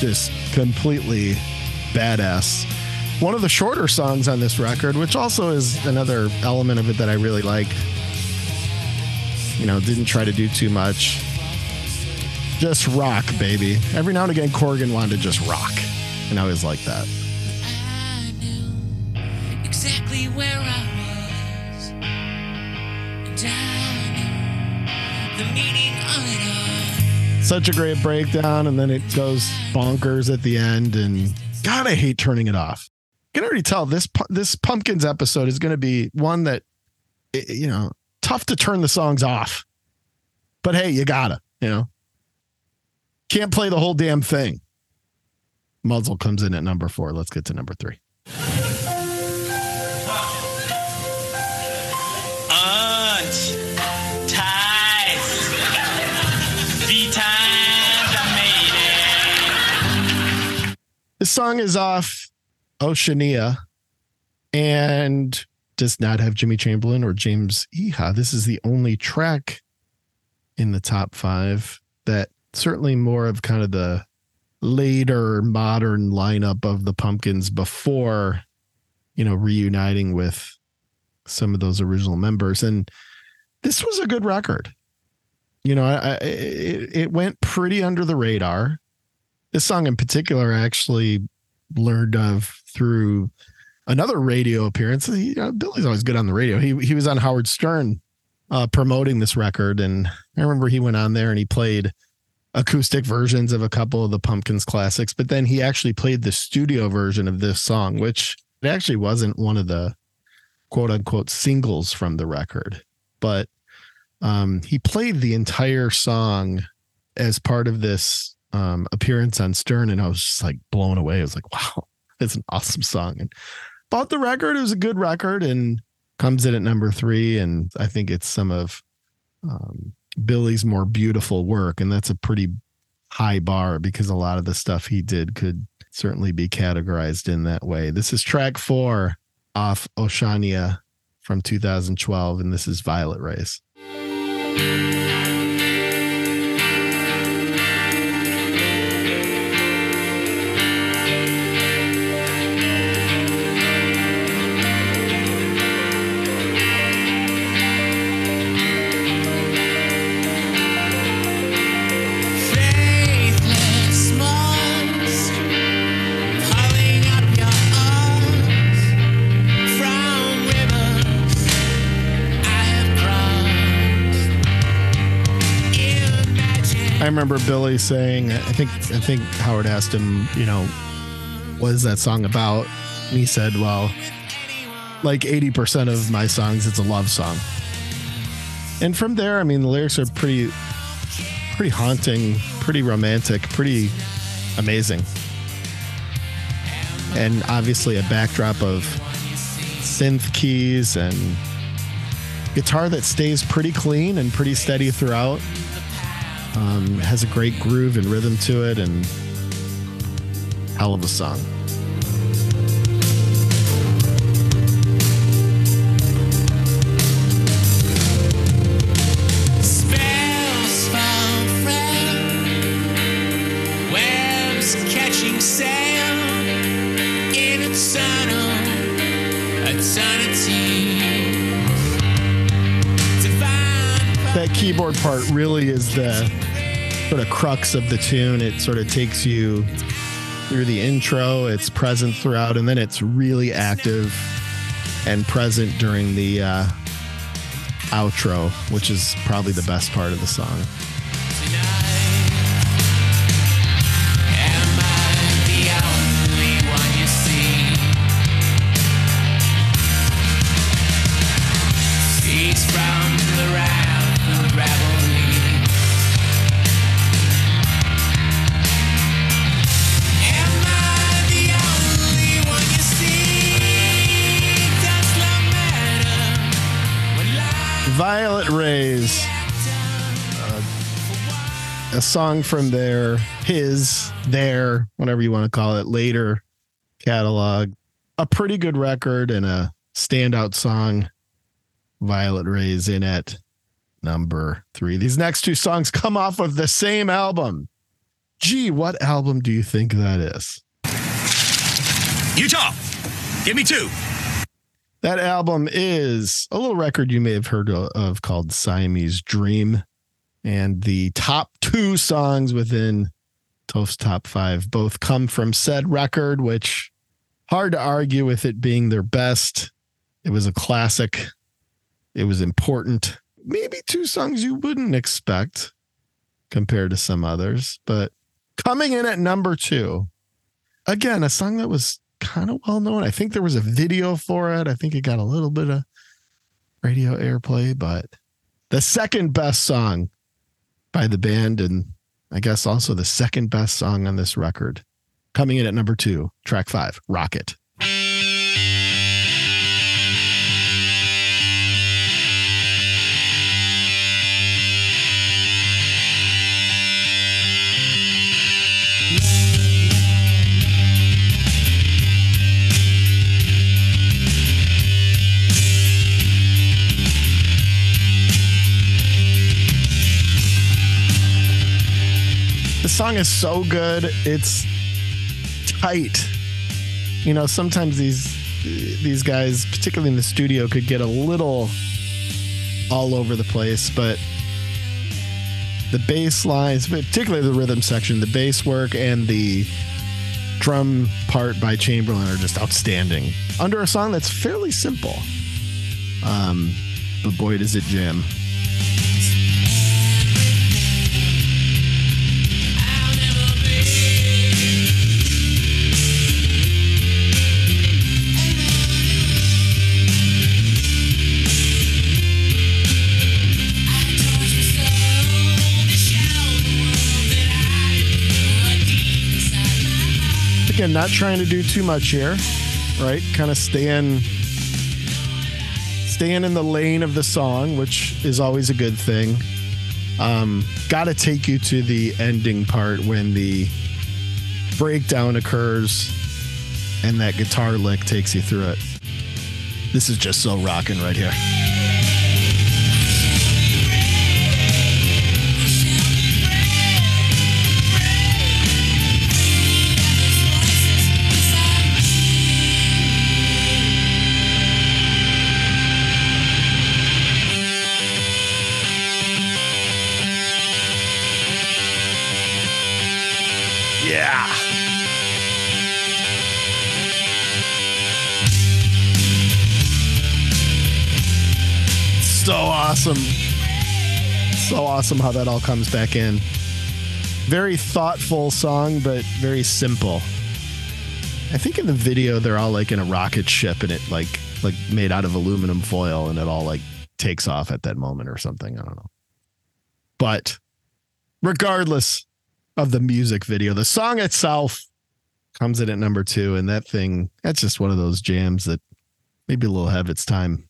just 0.00 0.32
completely 0.54 1.34
badass. 1.92 2.64
One 3.20 3.34
of 3.34 3.42
the 3.42 3.50
shorter 3.50 3.86
songs 3.86 4.26
on 4.26 4.40
this 4.40 4.58
record, 4.58 4.96
which 4.96 5.14
also 5.14 5.50
is 5.50 5.84
another 5.84 6.30
element 6.40 6.80
of 6.80 6.88
it 6.88 6.96
that 6.96 7.10
I 7.10 7.16
really 7.16 7.42
like. 7.42 7.66
You 9.58 9.66
know, 9.66 9.78
didn't 9.78 10.06
try 10.06 10.24
to 10.24 10.32
do 10.32 10.48
too 10.48 10.70
much. 10.70 11.22
Just 12.60 12.88
rock, 12.88 13.26
baby. 13.38 13.74
Every 13.94 14.14
now 14.14 14.22
and 14.22 14.32
again, 14.32 14.48
Corgan 14.48 14.94
wanted 14.94 15.10
to 15.10 15.18
just 15.18 15.46
rock. 15.46 15.72
And 16.30 16.38
I 16.38 16.42
always 16.44 16.64
like 16.64 16.80
that. 16.84 17.06
Such 27.42 27.68
a 27.68 27.72
great 27.72 28.02
breakdown, 28.02 28.66
and 28.66 28.78
then 28.78 28.90
it 28.90 29.02
goes 29.14 29.48
bonkers 29.72 30.32
at 30.32 30.42
the 30.42 30.56
end. 30.56 30.96
And 30.96 31.32
God, 31.62 31.86
I 31.86 31.94
hate 31.94 32.18
turning 32.18 32.48
it 32.48 32.56
off. 32.56 32.90
I 33.34 33.38
can 33.38 33.44
already 33.44 33.62
tell 33.62 33.86
this 33.86 34.08
this 34.28 34.56
Pumpkins 34.56 35.04
episode 35.04 35.46
is 35.46 35.58
going 35.58 35.70
to 35.70 35.76
be 35.76 36.10
one 36.12 36.44
that 36.44 36.64
you 37.32 37.68
know 37.68 37.92
tough 38.20 38.46
to 38.46 38.56
turn 38.56 38.80
the 38.80 38.88
songs 38.88 39.22
off. 39.22 39.64
But 40.62 40.74
hey, 40.74 40.90
you 40.90 41.04
gotta, 41.04 41.40
you 41.60 41.68
know, 41.68 41.88
can't 43.28 43.52
play 43.52 43.68
the 43.68 43.78
whole 43.78 43.94
damn 43.94 44.22
thing. 44.22 44.60
Muzzle 45.84 46.16
comes 46.16 46.42
in 46.42 46.52
at 46.54 46.64
number 46.64 46.88
four. 46.88 47.12
Let's 47.12 47.30
get 47.30 47.44
to 47.44 47.54
number 47.54 47.74
three. 47.74 48.00
This 61.18 61.30
song 61.30 61.60
is 61.60 61.76
off 61.76 62.28
oh 62.80 62.90
Oceania 62.90 63.58
and 64.52 65.46
does 65.76 65.98
not 65.98 66.20
have 66.20 66.34
Jimmy 66.34 66.58
Chamberlin 66.58 67.02
or 67.02 67.14
James 67.14 67.66
Iha. 67.74 68.14
This 68.14 68.34
is 68.34 68.44
the 68.44 68.60
only 68.64 68.98
track 68.98 69.62
in 70.58 70.72
the 70.72 70.80
top 70.80 71.14
five 71.14 71.80
that 72.04 72.28
certainly 72.52 72.96
more 72.96 73.26
of 73.26 73.40
kind 73.40 73.62
of 73.62 73.70
the 73.70 74.04
later 74.60 75.40
modern 75.40 76.10
lineup 76.10 76.64
of 76.64 76.84
the 76.84 76.94
Pumpkins 76.94 77.48
before, 77.48 78.42
you 79.14 79.24
know, 79.24 79.34
reuniting 79.34 80.12
with 80.12 80.58
some 81.26 81.54
of 81.54 81.60
those 81.60 81.80
original 81.80 82.16
members. 82.16 82.62
And 82.62 82.90
this 83.62 83.82
was 83.82 83.98
a 84.00 84.06
good 84.06 84.24
record. 84.24 84.74
You 85.64 85.74
know, 85.74 85.84
I, 85.84 85.94
I, 85.94 86.14
it, 86.16 86.96
it 86.96 87.12
went 87.12 87.40
pretty 87.40 87.82
under 87.82 88.04
the 88.04 88.16
radar 88.16 88.80
this 89.56 89.64
song 89.64 89.86
in 89.86 89.96
particular 89.96 90.52
I 90.52 90.60
actually 90.60 91.26
learned 91.74 92.14
of 92.14 92.60
through 92.74 93.30
another 93.86 94.20
radio 94.20 94.66
appearance. 94.66 95.06
He, 95.06 95.34
uh, 95.34 95.50
Billy's 95.52 95.86
always 95.86 96.02
good 96.02 96.14
on 96.14 96.26
the 96.26 96.34
radio. 96.34 96.58
He 96.58 96.76
he 96.84 96.94
was 96.94 97.06
on 97.06 97.16
Howard 97.16 97.48
Stern 97.48 98.02
uh, 98.50 98.66
promoting 98.66 99.18
this 99.18 99.34
record, 99.34 99.80
and 99.80 100.08
I 100.36 100.42
remember 100.42 100.68
he 100.68 100.78
went 100.78 100.98
on 100.98 101.14
there 101.14 101.30
and 101.30 101.38
he 101.38 101.46
played 101.46 101.94
acoustic 102.52 103.06
versions 103.06 103.50
of 103.50 103.62
a 103.62 103.70
couple 103.70 104.04
of 104.04 104.10
the 104.10 104.18
Pumpkins 104.18 104.66
classics, 104.66 105.14
but 105.14 105.28
then 105.28 105.46
he 105.46 105.62
actually 105.62 105.94
played 105.94 106.20
the 106.20 106.32
studio 106.32 106.90
version 106.90 107.26
of 107.26 107.40
this 107.40 107.62
song, 107.62 107.98
which 107.98 108.36
it 108.60 108.68
actually 108.68 108.96
wasn't 108.96 109.38
one 109.38 109.56
of 109.56 109.68
the 109.68 109.94
quote 110.68 110.90
unquote 110.90 111.30
singles 111.30 111.94
from 111.94 112.18
the 112.18 112.26
record, 112.26 112.82
but 113.20 113.48
um, 114.20 114.60
he 114.66 114.78
played 114.78 115.22
the 115.22 115.32
entire 115.32 115.88
song 115.88 116.60
as 117.16 117.38
part 117.38 117.66
of 117.66 117.80
this 117.80 118.35
um, 118.52 118.86
appearance 118.92 119.40
on 119.40 119.54
Stern, 119.54 119.90
and 119.90 120.00
I 120.00 120.08
was 120.08 120.22
just 120.22 120.42
like 120.42 120.58
blown 120.70 120.98
away. 120.98 121.18
I 121.18 121.22
was 121.22 121.34
like, 121.34 121.52
wow, 121.52 121.86
it's 122.20 122.34
an 122.34 122.44
awesome 122.48 122.82
song. 122.82 123.16
And 123.20 123.32
bought 123.90 124.10
the 124.10 124.18
record. 124.18 124.56
It 124.56 124.62
was 124.62 124.72
a 124.72 124.76
good 124.76 124.98
record 124.98 125.42
and 125.42 125.80
comes 126.18 126.46
in 126.46 126.54
at 126.54 126.62
number 126.62 126.90
three. 126.90 127.38
And 127.38 127.70
I 127.78 127.86
think 127.86 128.10
it's 128.10 128.26
some 128.26 128.50
of 128.50 128.82
um, 129.42 129.92
Billy's 130.24 130.64
more 130.64 130.84
beautiful 130.84 131.44
work. 131.44 131.80
And 131.80 131.92
that's 131.92 132.10
a 132.10 132.14
pretty 132.14 132.48
high 133.12 133.38
bar 133.38 133.78
because 133.78 134.08
a 134.08 134.14
lot 134.14 134.38
of 134.38 134.44
the 134.44 134.54
stuff 134.54 134.86
he 134.86 135.02
did 135.02 135.34
could 135.34 135.66
certainly 135.90 136.32
be 136.32 136.48
categorized 136.48 137.28
in 137.28 137.44
that 137.44 137.64
way. 137.64 137.90
This 137.90 138.12
is 138.12 138.22
track 138.22 138.58
four 138.58 139.16
off 139.54 139.88
Oceania 139.96 140.82
from 141.20 141.40
2012, 141.40 142.40
and 142.40 142.52
this 142.52 142.68
is 142.68 142.82
Violet 142.82 143.20
Rays. 143.20 143.62
I 177.06 177.08
remember 177.08 177.38
Billy 177.46 177.78
saying, 177.78 178.32
I 178.32 178.38
think 178.38 178.68
I 178.68 178.98
think 178.98 179.20
Howard 179.38 179.64
asked 179.64 179.94
him, 179.94 180.26
you 180.34 180.44
know, 180.44 180.64
what 181.60 181.68
is 181.68 181.84
that 181.84 182.00
song 182.00 182.24
about? 182.24 182.66
And 183.10 183.16
he 183.16 183.24
said, 183.24 183.54
well, 183.54 183.92
like 185.04 185.20
80% 185.20 185.88
of 185.88 186.10
my 186.10 186.26
songs, 186.26 186.66
it's 186.66 186.80
a 186.80 186.82
love 186.82 187.08
song. 187.08 187.36
And 188.82 188.96
from 188.96 189.14
there, 189.14 189.38
I 189.38 189.44
mean, 189.44 189.60
the 189.60 189.68
lyrics 189.68 190.00
are 190.00 190.06
pretty, 190.06 190.50
pretty 191.54 191.70
haunting, 191.70 192.40
pretty 192.58 192.82
romantic, 192.82 193.42
pretty 193.50 193.88
amazing. 194.58 195.00
And 197.14 197.40
obviously 197.44 197.98
a 197.98 198.02
backdrop 198.10 198.60
of 198.62 198.82
synth 199.78 200.34
keys 200.34 200.96
and 200.96 201.14
guitar 202.56 202.88
that 202.88 203.04
stays 203.04 203.44
pretty 203.44 203.70
clean 203.70 204.18
and 204.18 204.32
pretty 204.32 204.56
steady 204.56 204.90
throughout. 204.90 205.40
Um, 206.56 206.98
has 206.98 207.22
a 207.22 207.26
great 207.26 207.58
groove 207.60 207.96
and 207.96 208.06
rhythm 208.06 208.36
to 208.38 208.64
it, 208.64 208.78
and 208.78 209.04
hell 210.76 210.94
of 210.94 211.04
a 211.04 211.08
song. 211.08 211.38
Keyboard 234.76 234.96
part 234.96 235.26
really 235.30 235.70
is 235.70 235.94
the 235.94 236.12
sort 237.08 237.22
of 237.22 237.30
crux 237.30 237.74
of 237.74 237.88
the 237.88 237.96
tune. 237.96 238.42
It 238.42 238.60
sort 238.60 238.76
of 238.76 238.92
takes 238.92 239.24
you 239.24 239.64
through 240.48 240.66
the 240.66 240.82
intro, 240.82 241.46
it's 241.46 241.70
present 241.70 242.14
throughout, 242.14 242.58
and 242.58 242.68
then 242.68 242.76
it's 242.76 243.00
really 243.00 243.54
active 243.54 244.14
and 245.06 245.26
present 245.26 245.72
during 245.78 246.14
the 246.14 246.42
uh, 246.42 246.66
outro, 247.88 248.50
which 248.70 248.90
is 248.90 249.14
probably 249.24 249.52
the 249.52 249.62
best 249.62 249.92
part 249.92 250.12
of 250.12 250.20
the 250.20 250.26
song. 250.26 250.60
A 281.96 282.02
song 282.02 282.42
from 282.42 282.68
their, 282.70 283.16
his, 283.46 284.12
their, 284.28 284.86
whatever 284.96 285.22
you 285.22 285.30
want 285.32 285.44
to 285.44 285.50
call 285.50 285.76
it, 285.76 285.86
later 285.86 286.42
catalog. 287.02 287.72
A 288.18 288.26
pretty 288.26 288.58
good 288.58 288.76
record 288.76 289.30
and 289.30 289.46
a 289.46 289.72
standout 289.94 290.54
song. 290.54 291.08
Violet 292.02 292.46
Ray's 292.46 292.90
in 292.90 293.02
at 293.02 293.38
number 294.02 294.62
three. 294.74 294.98
These 294.98 295.16
next 295.16 295.40
two 295.40 295.54
songs 295.54 295.90
come 295.90 296.18
off 296.18 296.38
of 296.38 296.56
the 296.56 296.68
same 296.68 297.08
album. 297.08 297.68
Gee, 298.40 298.70
what 298.70 299.00
album 299.00 299.40
do 299.40 299.50
you 299.50 299.62
think 299.62 299.94
that 299.94 300.20
is? 300.20 300.62
Utah, 302.36 302.74
give 303.46 303.56
me 303.56 303.64
two. 303.64 303.88
That 305.00 305.18
album 305.18 305.66
is 305.72 306.46
a 306.50 306.58
little 306.58 306.76
record 306.76 307.10
you 307.10 307.22
may 307.22 307.32
have 307.32 307.46
heard 307.46 307.70
of 307.70 308.20
called 308.20 308.52
Siamese 308.52 309.22
Dream. 309.22 309.82
And 310.46 310.80
the 310.84 311.10
top 311.10 311.50
two 311.60 311.96
songs 311.96 312.54
within 312.54 313.10
Toph's 313.66 313.96
top 313.96 314.28
five 314.28 314.70
both 314.70 315.00
come 315.00 315.26
from 315.26 315.52
said 315.52 315.90
record, 315.90 316.40
which 316.40 316.92
hard 317.50 317.72
to 317.72 317.80
argue 317.80 318.24
with 318.24 318.44
it 318.44 318.60
being 318.60 318.88
their 318.88 319.02
best. 319.02 319.72
It 320.22 320.30
was 320.30 320.46
a 320.46 320.52
classic. 320.52 321.26
It 322.14 322.24
was 322.24 322.40
important. 322.40 323.18
Maybe 323.44 323.78
two 323.88 324.06
songs 324.06 324.44
you 324.44 324.54
wouldn't 324.54 324.94
expect 324.94 325.72
compared 326.52 326.90
to 326.90 326.96
some 326.96 327.24
others, 327.24 327.80
but 327.84 328.12
coming 328.56 328.92
in 328.92 329.04
at 329.04 329.18
number 329.18 329.56
two, 329.56 330.06
again, 330.86 331.24
a 331.24 331.28
song 331.28 331.56
that 331.56 331.68
was 331.68 331.98
kind 332.20 332.50
of 332.50 332.60
well 332.68 332.78
known. 332.78 333.02
I 333.02 333.10
think 333.10 333.32
there 333.32 333.42
was 333.42 333.56
a 333.56 333.60
video 333.60 334.14
for 334.14 334.54
it. 334.54 334.68
I 334.68 334.74
think 334.74 334.94
it 334.94 335.00
got 335.00 335.18
a 335.18 335.24
little 335.24 335.50
bit 335.50 335.70
of 335.70 335.82
radio 336.84 337.16
airplay, 337.16 337.76
but 337.76 338.06
the 338.70 338.80
second 338.80 339.32
best 339.32 339.64
song 339.64 340.08
by 340.96 341.06
the 341.06 341.18
band, 341.18 341.60
and 341.60 341.92
I 342.32 342.40
guess 342.40 342.64
also 342.64 342.94
the 342.94 343.04
second 343.04 343.50
best 343.50 343.76
song 343.76 344.06
on 344.06 344.16
this 344.16 344.34
record, 344.34 344.82
coming 345.34 345.58
in 345.58 345.66
at 345.66 345.74
number 345.74 345.94
two, 345.94 346.30
track 346.46 346.70
five, 346.70 346.98
Rocket. 347.06 347.54
The 372.86 372.92
song 372.92 373.16
is 373.16 373.28
so 373.28 373.64
good. 373.64 374.04
It's 374.24 374.64
tight. 375.80 376.24
You 377.24 377.34
know, 377.34 377.46
sometimes 377.46 377.98
these 377.98 378.32
these 379.02 379.24
guys, 379.24 379.66
particularly 379.66 380.10
in 380.10 380.14
the 380.14 380.22
studio, 380.22 380.68
could 380.68 380.86
get 380.86 381.00
a 381.00 381.06
little 381.06 381.68
all 382.88 383.16
over 383.16 383.34
the 383.34 383.42
place, 383.42 383.90
but 383.90 384.20
the 385.90 385.98
bass 386.06 386.46
lines, 386.46 386.86
particularly 386.86 387.44
the 387.44 387.52
rhythm 387.52 387.82
section, 387.82 388.20
the 388.20 388.28
bass 388.28 388.64
work 388.64 388.94
and 388.94 389.26
the 389.26 389.66
drum 390.60 391.08
part 391.26 391.58
by 391.60 391.74
Chamberlin 391.74 392.28
are 392.28 392.36
just 392.36 392.56
outstanding. 392.56 393.32
Under 393.58 393.80
a 393.80 393.86
song 393.88 394.12
that's 394.12 394.30
fairly 394.30 394.70
simple. 394.70 395.16
Um, 396.24 396.72
but 397.24 397.36
boy, 397.36 397.58
does 397.58 397.74
it 397.74 397.82
jam. 397.82 398.22
Again, 420.86 420.94
not 420.94 421.10
trying 421.10 421.38
to 421.40 421.44
do 421.44 421.64
too 421.64 421.82
much 421.82 422.10
here, 422.10 422.36
right? 423.00 423.20
Kind 423.34 423.50
of 423.50 423.58
staying 423.58 424.20
staying 426.06 426.44
in 426.44 426.54
the 426.54 426.62
lane 426.62 427.02
of 427.02 427.12
the 427.12 427.24
song, 427.24 427.76
which 427.76 428.24
is 428.24 428.38
always 428.38 428.70
a 428.70 428.74
good 428.74 428.96
thing. 428.96 429.36
Um, 430.20 430.64
Got 430.88 431.04
to 431.06 431.14
take 431.14 431.48
you 431.48 431.58
to 431.58 431.82
the 431.82 432.14
ending 432.20 432.64
part 432.64 433.00
when 433.00 433.34
the 433.34 433.66
breakdown 434.78 435.34
occurs 435.34 436.08
and 437.02 437.18
that 437.18 437.36
guitar 437.36 437.72
lick 437.72 438.04
takes 438.04 438.32
you 438.32 438.40
through 438.40 438.68
it. 438.68 438.78
This 439.92 440.08
is 440.08 440.16
just 440.16 440.40
so 440.40 440.56
rocking 440.58 441.00
right 441.00 441.16
here. 441.16 441.32
Yeah. 464.16 464.46
So 472.22 472.54
awesome. 472.54 473.16
So 474.56 474.86
awesome 474.86 475.18
how 475.18 475.32
that 475.32 475.48
all 475.48 475.60
comes 475.60 475.92
back 475.92 476.16
in. 476.16 476.38
Very 477.44 477.76
thoughtful 477.76 478.50
song, 478.50 479.00
but 479.00 479.22
very 479.40 479.62
simple. 479.62 480.22
I 481.52 481.58
think 481.58 481.78
in 481.78 481.86
the 481.86 481.92
video 481.92 482.38
they're 482.38 482.56
all 482.56 482.70
like 482.70 482.92
in 482.92 482.98
a 482.98 483.04
rocket 483.04 483.50
ship 483.50 483.82
and 483.82 483.92
it 483.92 484.00
like 484.10 484.28
like 484.62 484.74
made 484.90 485.12
out 485.12 485.26
of 485.26 485.34
aluminum 485.34 485.80
foil 485.80 486.30
and 486.30 486.38
it 486.38 486.48
all 486.48 486.64
like 486.64 486.80
takes 487.18 487.46
off 487.46 487.70
at 487.70 487.82
that 487.82 487.98
moment 487.98 488.30
or 488.30 488.38
something. 488.38 488.78
I 488.78 488.82
don't 488.82 488.96
know. 488.96 489.10
But 490.16 490.58
regardless 491.42 492.24
of 492.76 492.90
the 492.90 493.00
music 493.00 493.44
video, 493.44 493.72
the 493.74 493.84
song 493.84 494.18
itself 494.18 494.84
comes 495.58 495.80
in 495.80 495.88
at 495.88 495.98
number 495.98 496.22
two, 496.22 496.56
and 496.56 496.68
that 496.68 496.86
thing, 496.86 497.30
that's 497.42 497.60
just 497.60 497.80
one 497.80 497.90
of 497.90 497.96
those 497.96 498.20
jams 498.20 498.64
that 498.64 498.80
maybe 499.48 499.66
a 499.66 499.70
little 499.70 499.88
ahead 499.88 500.00
of 500.00 500.10
its 500.10 500.24
time. 500.24 500.68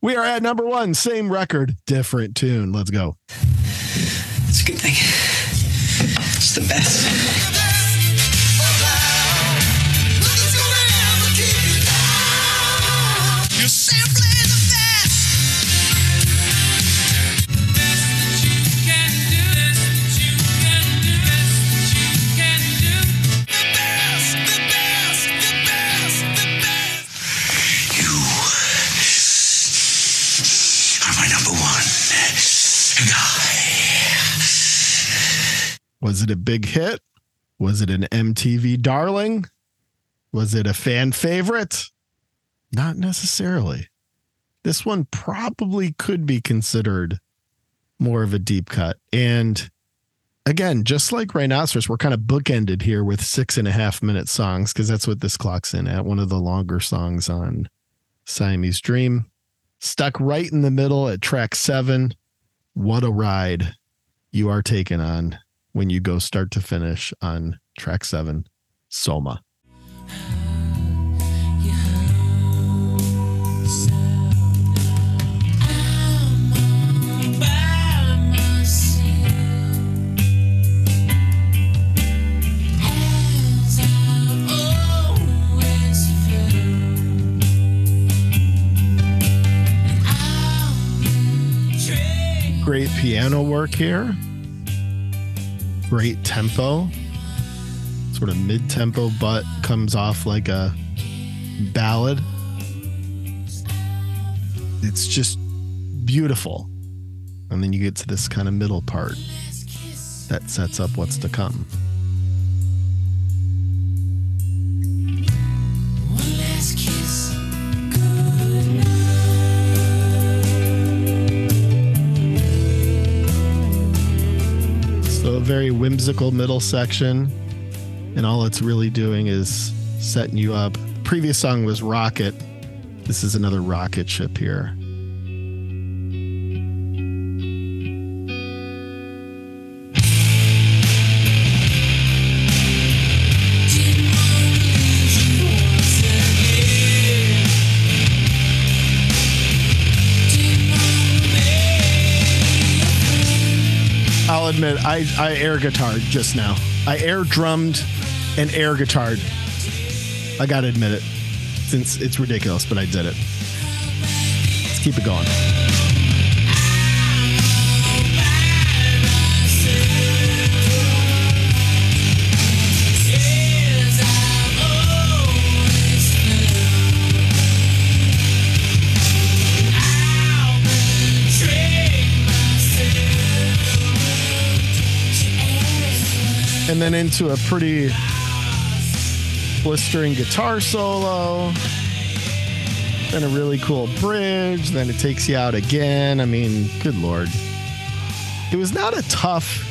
We 0.00 0.16
are 0.16 0.24
at 0.24 0.42
number 0.42 0.64
one, 0.64 0.94
same 0.94 1.30
record, 1.30 1.76
different 1.86 2.36
tune. 2.36 2.72
Let's 2.72 2.90
go. 2.90 3.16
It's 3.28 4.62
a 4.62 4.66
good 4.66 4.78
thing. 4.78 4.94
It's 6.36 6.54
the 6.54 6.62
best. 6.62 7.40
You 13.60 13.68
Was 36.00 36.22
it 36.22 36.30
a 36.30 36.36
big 36.36 36.64
hit? 36.64 37.00
Was 37.58 37.82
it 37.82 37.90
an 37.90 38.04
MTV 38.10 38.80
darling? 38.80 39.46
Was 40.32 40.54
it 40.54 40.66
a 40.66 40.74
fan 40.74 41.12
favorite? 41.12 41.90
Not 42.72 42.96
necessarily. 42.96 43.88
This 44.62 44.86
one 44.86 45.06
probably 45.10 45.92
could 45.92 46.26
be 46.26 46.40
considered 46.40 47.18
more 47.98 48.22
of 48.22 48.32
a 48.32 48.38
deep 48.38 48.70
cut. 48.70 48.96
And 49.12 49.70
again, 50.46 50.84
just 50.84 51.12
like 51.12 51.34
Rhinoceros, 51.34 51.88
we're 51.88 51.96
kind 51.96 52.14
of 52.14 52.20
bookended 52.20 52.82
here 52.82 53.04
with 53.04 53.22
six 53.22 53.58
and 53.58 53.68
a 53.68 53.72
half 53.72 54.02
minute 54.02 54.28
songs 54.28 54.72
because 54.72 54.88
that's 54.88 55.06
what 55.06 55.20
this 55.20 55.36
clocks 55.36 55.74
in 55.74 55.86
at. 55.86 56.04
One 56.04 56.18
of 56.18 56.28
the 56.28 56.38
longer 56.38 56.80
songs 56.80 57.28
on 57.28 57.68
Siamese 58.24 58.80
Dream. 58.80 59.26
Stuck 59.80 60.18
right 60.20 60.50
in 60.50 60.62
the 60.62 60.70
middle 60.70 61.08
at 61.08 61.20
track 61.22 61.54
seven. 61.54 62.14
What 62.74 63.02
a 63.02 63.10
ride 63.10 63.74
you 64.30 64.48
are 64.48 64.62
taking 64.62 65.00
on 65.00 65.38
when 65.72 65.90
you 65.90 66.00
go 66.00 66.18
start 66.18 66.50
to 66.52 66.60
finish 66.60 67.12
on 67.20 67.58
track 67.78 68.04
seven, 68.04 68.46
Soma. 68.88 69.42
Great 92.64 92.90
piano 92.90 93.42
work 93.42 93.74
here. 93.74 94.14
Great 95.90 96.22
tempo. 96.24 96.88
Sort 98.12 98.30
of 98.30 98.38
mid 98.38 98.70
tempo, 98.70 99.10
but 99.20 99.42
comes 99.62 99.96
off 99.96 100.24
like 100.24 100.48
a 100.48 100.72
ballad. 101.74 102.20
It's 104.82 105.08
just 105.08 105.36
beautiful. 106.06 106.70
And 107.50 107.60
then 107.60 107.72
you 107.72 107.80
get 107.80 107.96
to 107.96 108.06
this 108.06 108.28
kind 108.28 108.46
of 108.46 108.54
middle 108.54 108.82
part 108.82 109.16
that 110.28 110.42
sets 110.46 110.78
up 110.78 110.96
what's 110.96 111.18
to 111.18 111.28
come. 111.28 111.66
Very 125.50 125.72
whimsical 125.72 126.30
middle 126.30 126.60
section, 126.60 127.28
and 128.14 128.24
all 128.24 128.44
it's 128.44 128.62
really 128.62 128.88
doing 128.88 129.26
is 129.26 129.72
setting 129.98 130.36
you 130.36 130.54
up. 130.54 130.78
Previous 131.02 131.36
song 131.36 131.64
was 131.64 131.82
Rocket. 131.82 132.36
This 133.02 133.24
is 133.24 133.34
another 133.34 133.60
rocket 133.60 134.08
ship 134.08 134.38
here. 134.38 134.72
I, 154.84 155.06
I 155.18 155.34
air 155.36 155.58
guitared 155.58 156.00
just 156.00 156.34
now. 156.34 156.56
I 156.86 156.98
air 156.98 157.24
drummed 157.24 157.84
and 158.38 158.52
air 158.54 158.74
guitared. 158.74 159.20
I 160.40 160.46
gotta 160.46 160.68
admit 160.68 160.92
it, 160.92 161.02
since 161.02 162.00
it's 162.00 162.18
ridiculous, 162.18 162.64
but 162.64 162.78
I 162.78 162.86
did 162.86 163.04
it. 163.06 163.14
Let's 164.64 164.78
keep 164.82 164.96
it 164.96 165.04
going. 165.04 165.26
And 186.70 186.80
then 186.80 186.94
into 186.94 187.30
a 187.30 187.36
pretty 187.36 187.90
blistering 189.64 190.14
guitar 190.14 190.60
solo. 190.60 191.50
Then 193.10 193.24
a 193.24 193.28
really 193.28 193.58
cool 193.58 193.88
bridge. 193.98 194.70
Then 194.70 194.88
it 194.88 194.96
takes 195.00 195.28
you 195.28 195.36
out 195.36 195.56
again. 195.56 196.20
I 196.20 196.26
mean, 196.26 196.70
good 196.80 196.94
lord. 196.94 197.28
It 198.52 198.56
was 198.56 198.72
not 198.72 198.96
a 198.96 199.02
tough. 199.08 199.66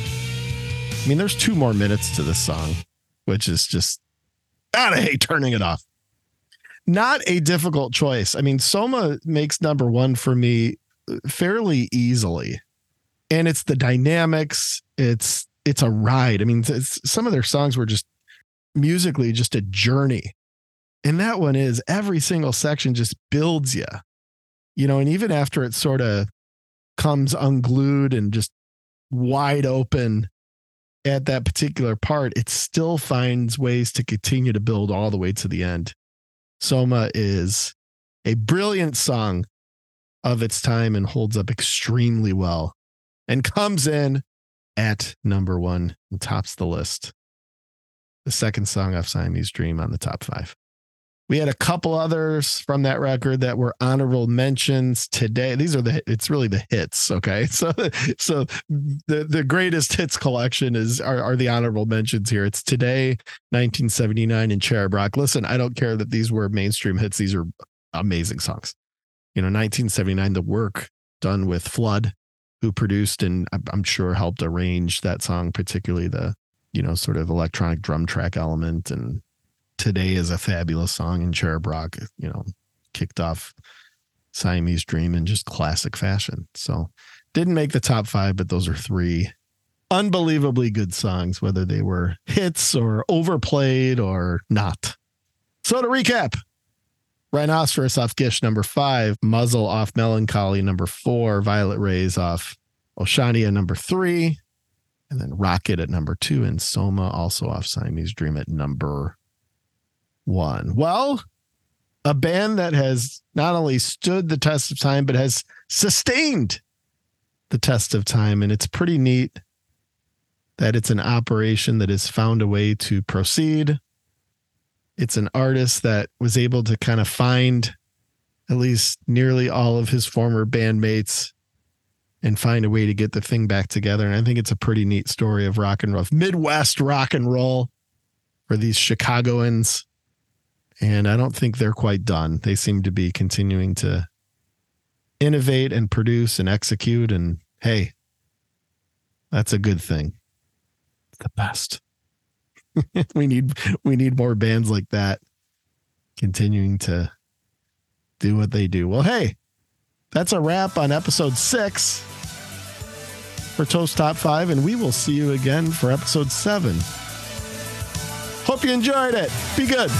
I 1.02 1.08
mean, 1.08 1.16
there's 1.16 1.34
two 1.34 1.54
more 1.54 1.72
minutes 1.72 2.14
to 2.16 2.22
this 2.22 2.38
song, 2.38 2.74
which 3.24 3.48
is 3.48 3.66
just. 3.66 3.98
God, 4.74 4.92
I 4.92 5.00
hate 5.00 5.22
turning 5.22 5.54
it 5.54 5.62
off. 5.62 5.82
Not 6.86 7.22
a 7.26 7.40
difficult 7.40 7.94
choice. 7.94 8.34
I 8.34 8.42
mean, 8.42 8.58
Soma 8.58 9.18
makes 9.24 9.62
number 9.62 9.86
one 9.86 10.16
for 10.16 10.34
me 10.34 10.76
fairly 11.26 11.88
easily. 11.92 12.60
And 13.30 13.48
it's 13.48 13.62
the 13.62 13.74
dynamics. 13.74 14.82
It's 14.98 15.46
it's 15.70 15.82
a 15.82 15.90
ride. 15.90 16.42
I 16.42 16.44
mean, 16.44 16.64
some 16.64 17.26
of 17.26 17.32
their 17.32 17.42
songs 17.42 17.76
were 17.76 17.86
just 17.86 18.04
musically 18.74 19.32
just 19.32 19.54
a 19.54 19.62
journey. 19.62 20.34
And 21.04 21.18
that 21.20 21.40
one 21.40 21.56
is 21.56 21.82
every 21.88 22.20
single 22.20 22.52
section 22.52 22.94
just 22.94 23.14
builds 23.30 23.74
you, 23.74 23.86
you 24.76 24.86
know, 24.86 24.98
and 24.98 25.08
even 25.08 25.32
after 25.32 25.64
it 25.64 25.72
sort 25.72 26.00
of 26.00 26.28
comes 26.96 27.34
unglued 27.34 28.12
and 28.12 28.32
just 28.32 28.50
wide 29.10 29.64
open 29.64 30.28
at 31.04 31.24
that 31.26 31.44
particular 31.44 31.96
part, 31.96 32.36
it 32.36 32.48
still 32.48 32.98
finds 32.98 33.58
ways 33.58 33.92
to 33.92 34.04
continue 34.04 34.52
to 34.52 34.60
build 34.60 34.90
all 34.90 35.10
the 35.10 35.16
way 35.16 35.32
to 35.32 35.48
the 35.48 35.62
end. 35.62 35.94
Soma 36.60 37.10
is 37.14 37.74
a 38.26 38.34
brilliant 38.34 38.96
song 38.96 39.46
of 40.24 40.42
its 40.42 40.60
time 40.60 40.94
and 40.94 41.06
holds 41.06 41.38
up 41.38 41.50
extremely 41.50 42.34
well 42.34 42.74
and 43.26 43.42
comes 43.44 43.86
in 43.86 44.22
at 44.76 45.14
number 45.24 45.58
one 45.58 45.96
tops 46.20 46.54
the 46.54 46.66
list. 46.66 47.12
The 48.24 48.32
second 48.32 48.66
song 48.66 48.94
off 48.94 49.08
Siamese 49.08 49.50
Dream 49.50 49.80
on 49.80 49.90
the 49.90 49.98
top 49.98 50.24
five. 50.24 50.54
We 51.30 51.38
had 51.38 51.48
a 51.48 51.54
couple 51.54 51.94
others 51.94 52.58
from 52.58 52.82
that 52.82 52.98
record 52.98 53.40
that 53.42 53.56
were 53.56 53.76
honorable 53.80 54.26
mentions 54.26 55.06
today. 55.06 55.54
These 55.54 55.76
are 55.76 55.80
the 55.80 56.02
it's 56.04 56.28
really 56.28 56.48
the 56.48 56.64
hits, 56.70 57.08
okay? 57.08 57.46
So 57.50 57.72
so 58.18 58.46
the 58.68 59.24
the 59.28 59.44
greatest 59.44 59.92
hits 59.92 60.16
collection 60.16 60.74
is 60.74 61.00
are, 61.00 61.22
are 61.22 61.36
the 61.36 61.48
honorable 61.48 61.86
mentions 61.86 62.30
here. 62.30 62.44
It's 62.44 62.64
today 62.64 63.10
1979 63.50 64.50
and 64.50 64.60
Cherub 64.60 64.92
Rock. 64.92 65.16
Listen, 65.16 65.44
I 65.44 65.56
don't 65.56 65.76
care 65.76 65.96
that 65.96 66.10
these 66.10 66.32
were 66.32 66.48
mainstream 66.48 66.98
hits. 66.98 67.18
These 67.18 67.34
are 67.36 67.46
amazing 67.92 68.40
songs. 68.40 68.74
You 69.36 69.42
know, 69.42 69.46
1979 69.46 70.32
the 70.32 70.42
work 70.42 70.88
done 71.20 71.46
with 71.46 71.66
Flood 71.66 72.12
who 72.60 72.72
produced 72.72 73.22
and 73.22 73.48
I'm 73.72 73.82
sure 73.82 74.14
helped 74.14 74.42
arrange 74.42 75.00
that 75.00 75.22
song, 75.22 75.52
particularly 75.52 76.08
the, 76.08 76.34
you 76.72 76.82
know, 76.82 76.94
sort 76.94 77.16
of 77.16 77.30
electronic 77.30 77.80
drum 77.80 78.06
track 78.06 78.36
element. 78.36 78.90
And 78.90 79.22
today 79.78 80.14
is 80.14 80.30
a 80.30 80.38
fabulous 80.38 80.92
song 80.92 81.22
in 81.22 81.32
Cherub 81.32 81.66
Rock, 81.66 81.96
you 82.18 82.28
know, 82.28 82.44
kicked 82.92 83.20
off 83.20 83.54
Siamese 84.32 84.84
Dream 84.84 85.14
in 85.14 85.26
just 85.26 85.46
classic 85.46 85.96
fashion. 85.96 86.48
So 86.54 86.90
didn't 87.32 87.54
make 87.54 87.72
the 87.72 87.80
top 87.80 88.06
five, 88.06 88.36
but 88.36 88.48
those 88.48 88.68
are 88.68 88.74
three 88.74 89.30
unbelievably 89.90 90.70
good 90.70 90.94
songs, 90.94 91.42
whether 91.42 91.64
they 91.64 91.82
were 91.82 92.16
hits 92.26 92.74
or 92.74 93.04
overplayed 93.08 93.98
or 93.98 94.40
not. 94.48 94.96
So 95.64 95.82
to 95.82 95.88
recap, 95.88 96.38
Rhinoceros 97.32 97.96
off 97.96 98.16
Gish 98.16 98.42
number 98.42 98.62
five, 98.62 99.16
Muzzle 99.22 99.66
off 99.66 99.94
Mellon 99.96 100.26
Collie 100.26 100.62
number 100.62 100.86
four, 100.86 101.40
Violet 101.42 101.78
Rays 101.78 102.18
off 102.18 102.56
Oceania 103.00 103.50
number 103.50 103.74
three, 103.74 104.38
and 105.10 105.20
then 105.20 105.36
Rocket 105.36 105.78
at 105.78 105.88
number 105.90 106.16
two, 106.16 106.44
and 106.44 106.60
Soma 106.60 107.08
also 107.10 107.48
off 107.48 107.66
Siamese 107.66 108.12
Dream 108.12 108.36
at 108.36 108.48
number 108.48 109.16
one. 110.24 110.74
Well, 110.74 111.22
a 112.04 112.14
band 112.14 112.58
that 112.58 112.72
has 112.72 113.22
not 113.34 113.54
only 113.54 113.78
stood 113.78 114.28
the 114.28 114.36
test 114.36 114.70
of 114.70 114.78
time, 114.78 115.04
but 115.04 115.16
has 115.16 115.44
sustained 115.68 116.60
the 117.50 117.58
test 117.58 117.94
of 117.94 118.04
time. 118.04 118.42
And 118.42 118.50
it's 118.50 118.66
pretty 118.66 118.98
neat 118.98 119.40
that 120.56 120.76
it's 120.76 120.90
an 120.90 121.00
operation 121.00 121.78
that 121.78 121.88
has 121.88 122.08
found 122.08 122.42
a 122.42 122.46
way 122.46 122.74
to 122.74 123.02
proceed 123.02 123.78
it's 125.00 125.16
an 125.16 125.30
artist 125.34 125.82
that 125.82 126.10
was 126.20 126.36
able 126.36 126.62
to 126.62 126.76
kind 126.76 127.00
of 127.00 127.08
find 127.08 127.74
at 128.50 128.58
least 128.58 128.98
nearly 129.06 129.48
all 129.48 129.78
of 129.78 129.88
his 129.88 130.04
former 130.04 130.44
bandmates 130.44 131.32
and 132.22 132.38
find 132.38 132.66
a 132.66 132.70
way 132.70 132.84
to 132.84 132.92
get 132.92 133.12
the 133.12 133.20
thing 133.22 133.46
back 133.46 133.68
together. 133.68 134.06
And 134.06 134.14
I 134.14 134.22
think 134.22 134.38
it's 134.38 134.50
a 134.50 134.56
pretty 134.56 134.84
neat 134.84 135.08
story 135.08 135.46
of 135.46 135.56
rock 135.56 135.82
and 135.82 135.94
roll, 135.94 136.04
Midwest 136.12 136.80
rock 136.80 137.14
and 137.14 137.32
roll 137.32 137.70
for 138.46 138.58
these 138.58 138.76
Chicagoans. 138.76 139.86
And 140.82 141.08
I 141.08 141.16
don't 141.16 141.34
think 141.34 141.56
they're 141.56 141.72
quite 141.72 142.04
done. 142.04 142.40
They 142.42 142.54
seem 142.54 142.82
to 142.82 142.92
be 142.92 143.10
continuing 143.10 143.74
to 143.76 144.06
innovate 145.18 145.72
and 145.72 145.90
produce 145.90 146.38
and 146.38 146.48
execute. 146.48 147.10
And 147.10 147.38
hey, 147.62 147.92
that's 149.32 149.54
a 149.54 149.58
good 149.58 149.80
thing. 149.80 150.12
It's 151.10 151.22
the 151.22 151.30
best. 151.36 151.80
we 153.14 153.26
need 153.26 153.52
we 153.84 153.96
need 153.96 154.16
more 154.16 154.34
bands 154.34 154.70
like 154.70 154.88
that 154.90 155.20
continuing 156.18 156.78
to 156.78 157.10
do 158.18 158.36
what 158.36 158.50
they 158.50 158.66
do. 158.66 158.88
Well, 158.88 159.02
hey, 159.02 159.36
that's 160.12 160.32
a 160.32 160.40
wrap 160.40 160.76
on 160.76 160.92
episode 160.92 161.36
six 161.36 162.00
for 163.56 163.64
Toph's 163.64 163.94
Top 163.94 164.16
Five, 164.16 164.50
and 164.50 164.64
we 164.64 164.76
will 164.76 164.92
see 164.92 165.14
you 165.14 165.32
again 165.32 165.70
for 165.70 165.90
episode 165.90 166.30
seven. 166.30 166.76
Hope 168.44 168.64
you 168.64 168.72
enjoyed 168.72 169.14
it. 169.14 169.30
Be 169.56 169.66
good. 169.66 169.90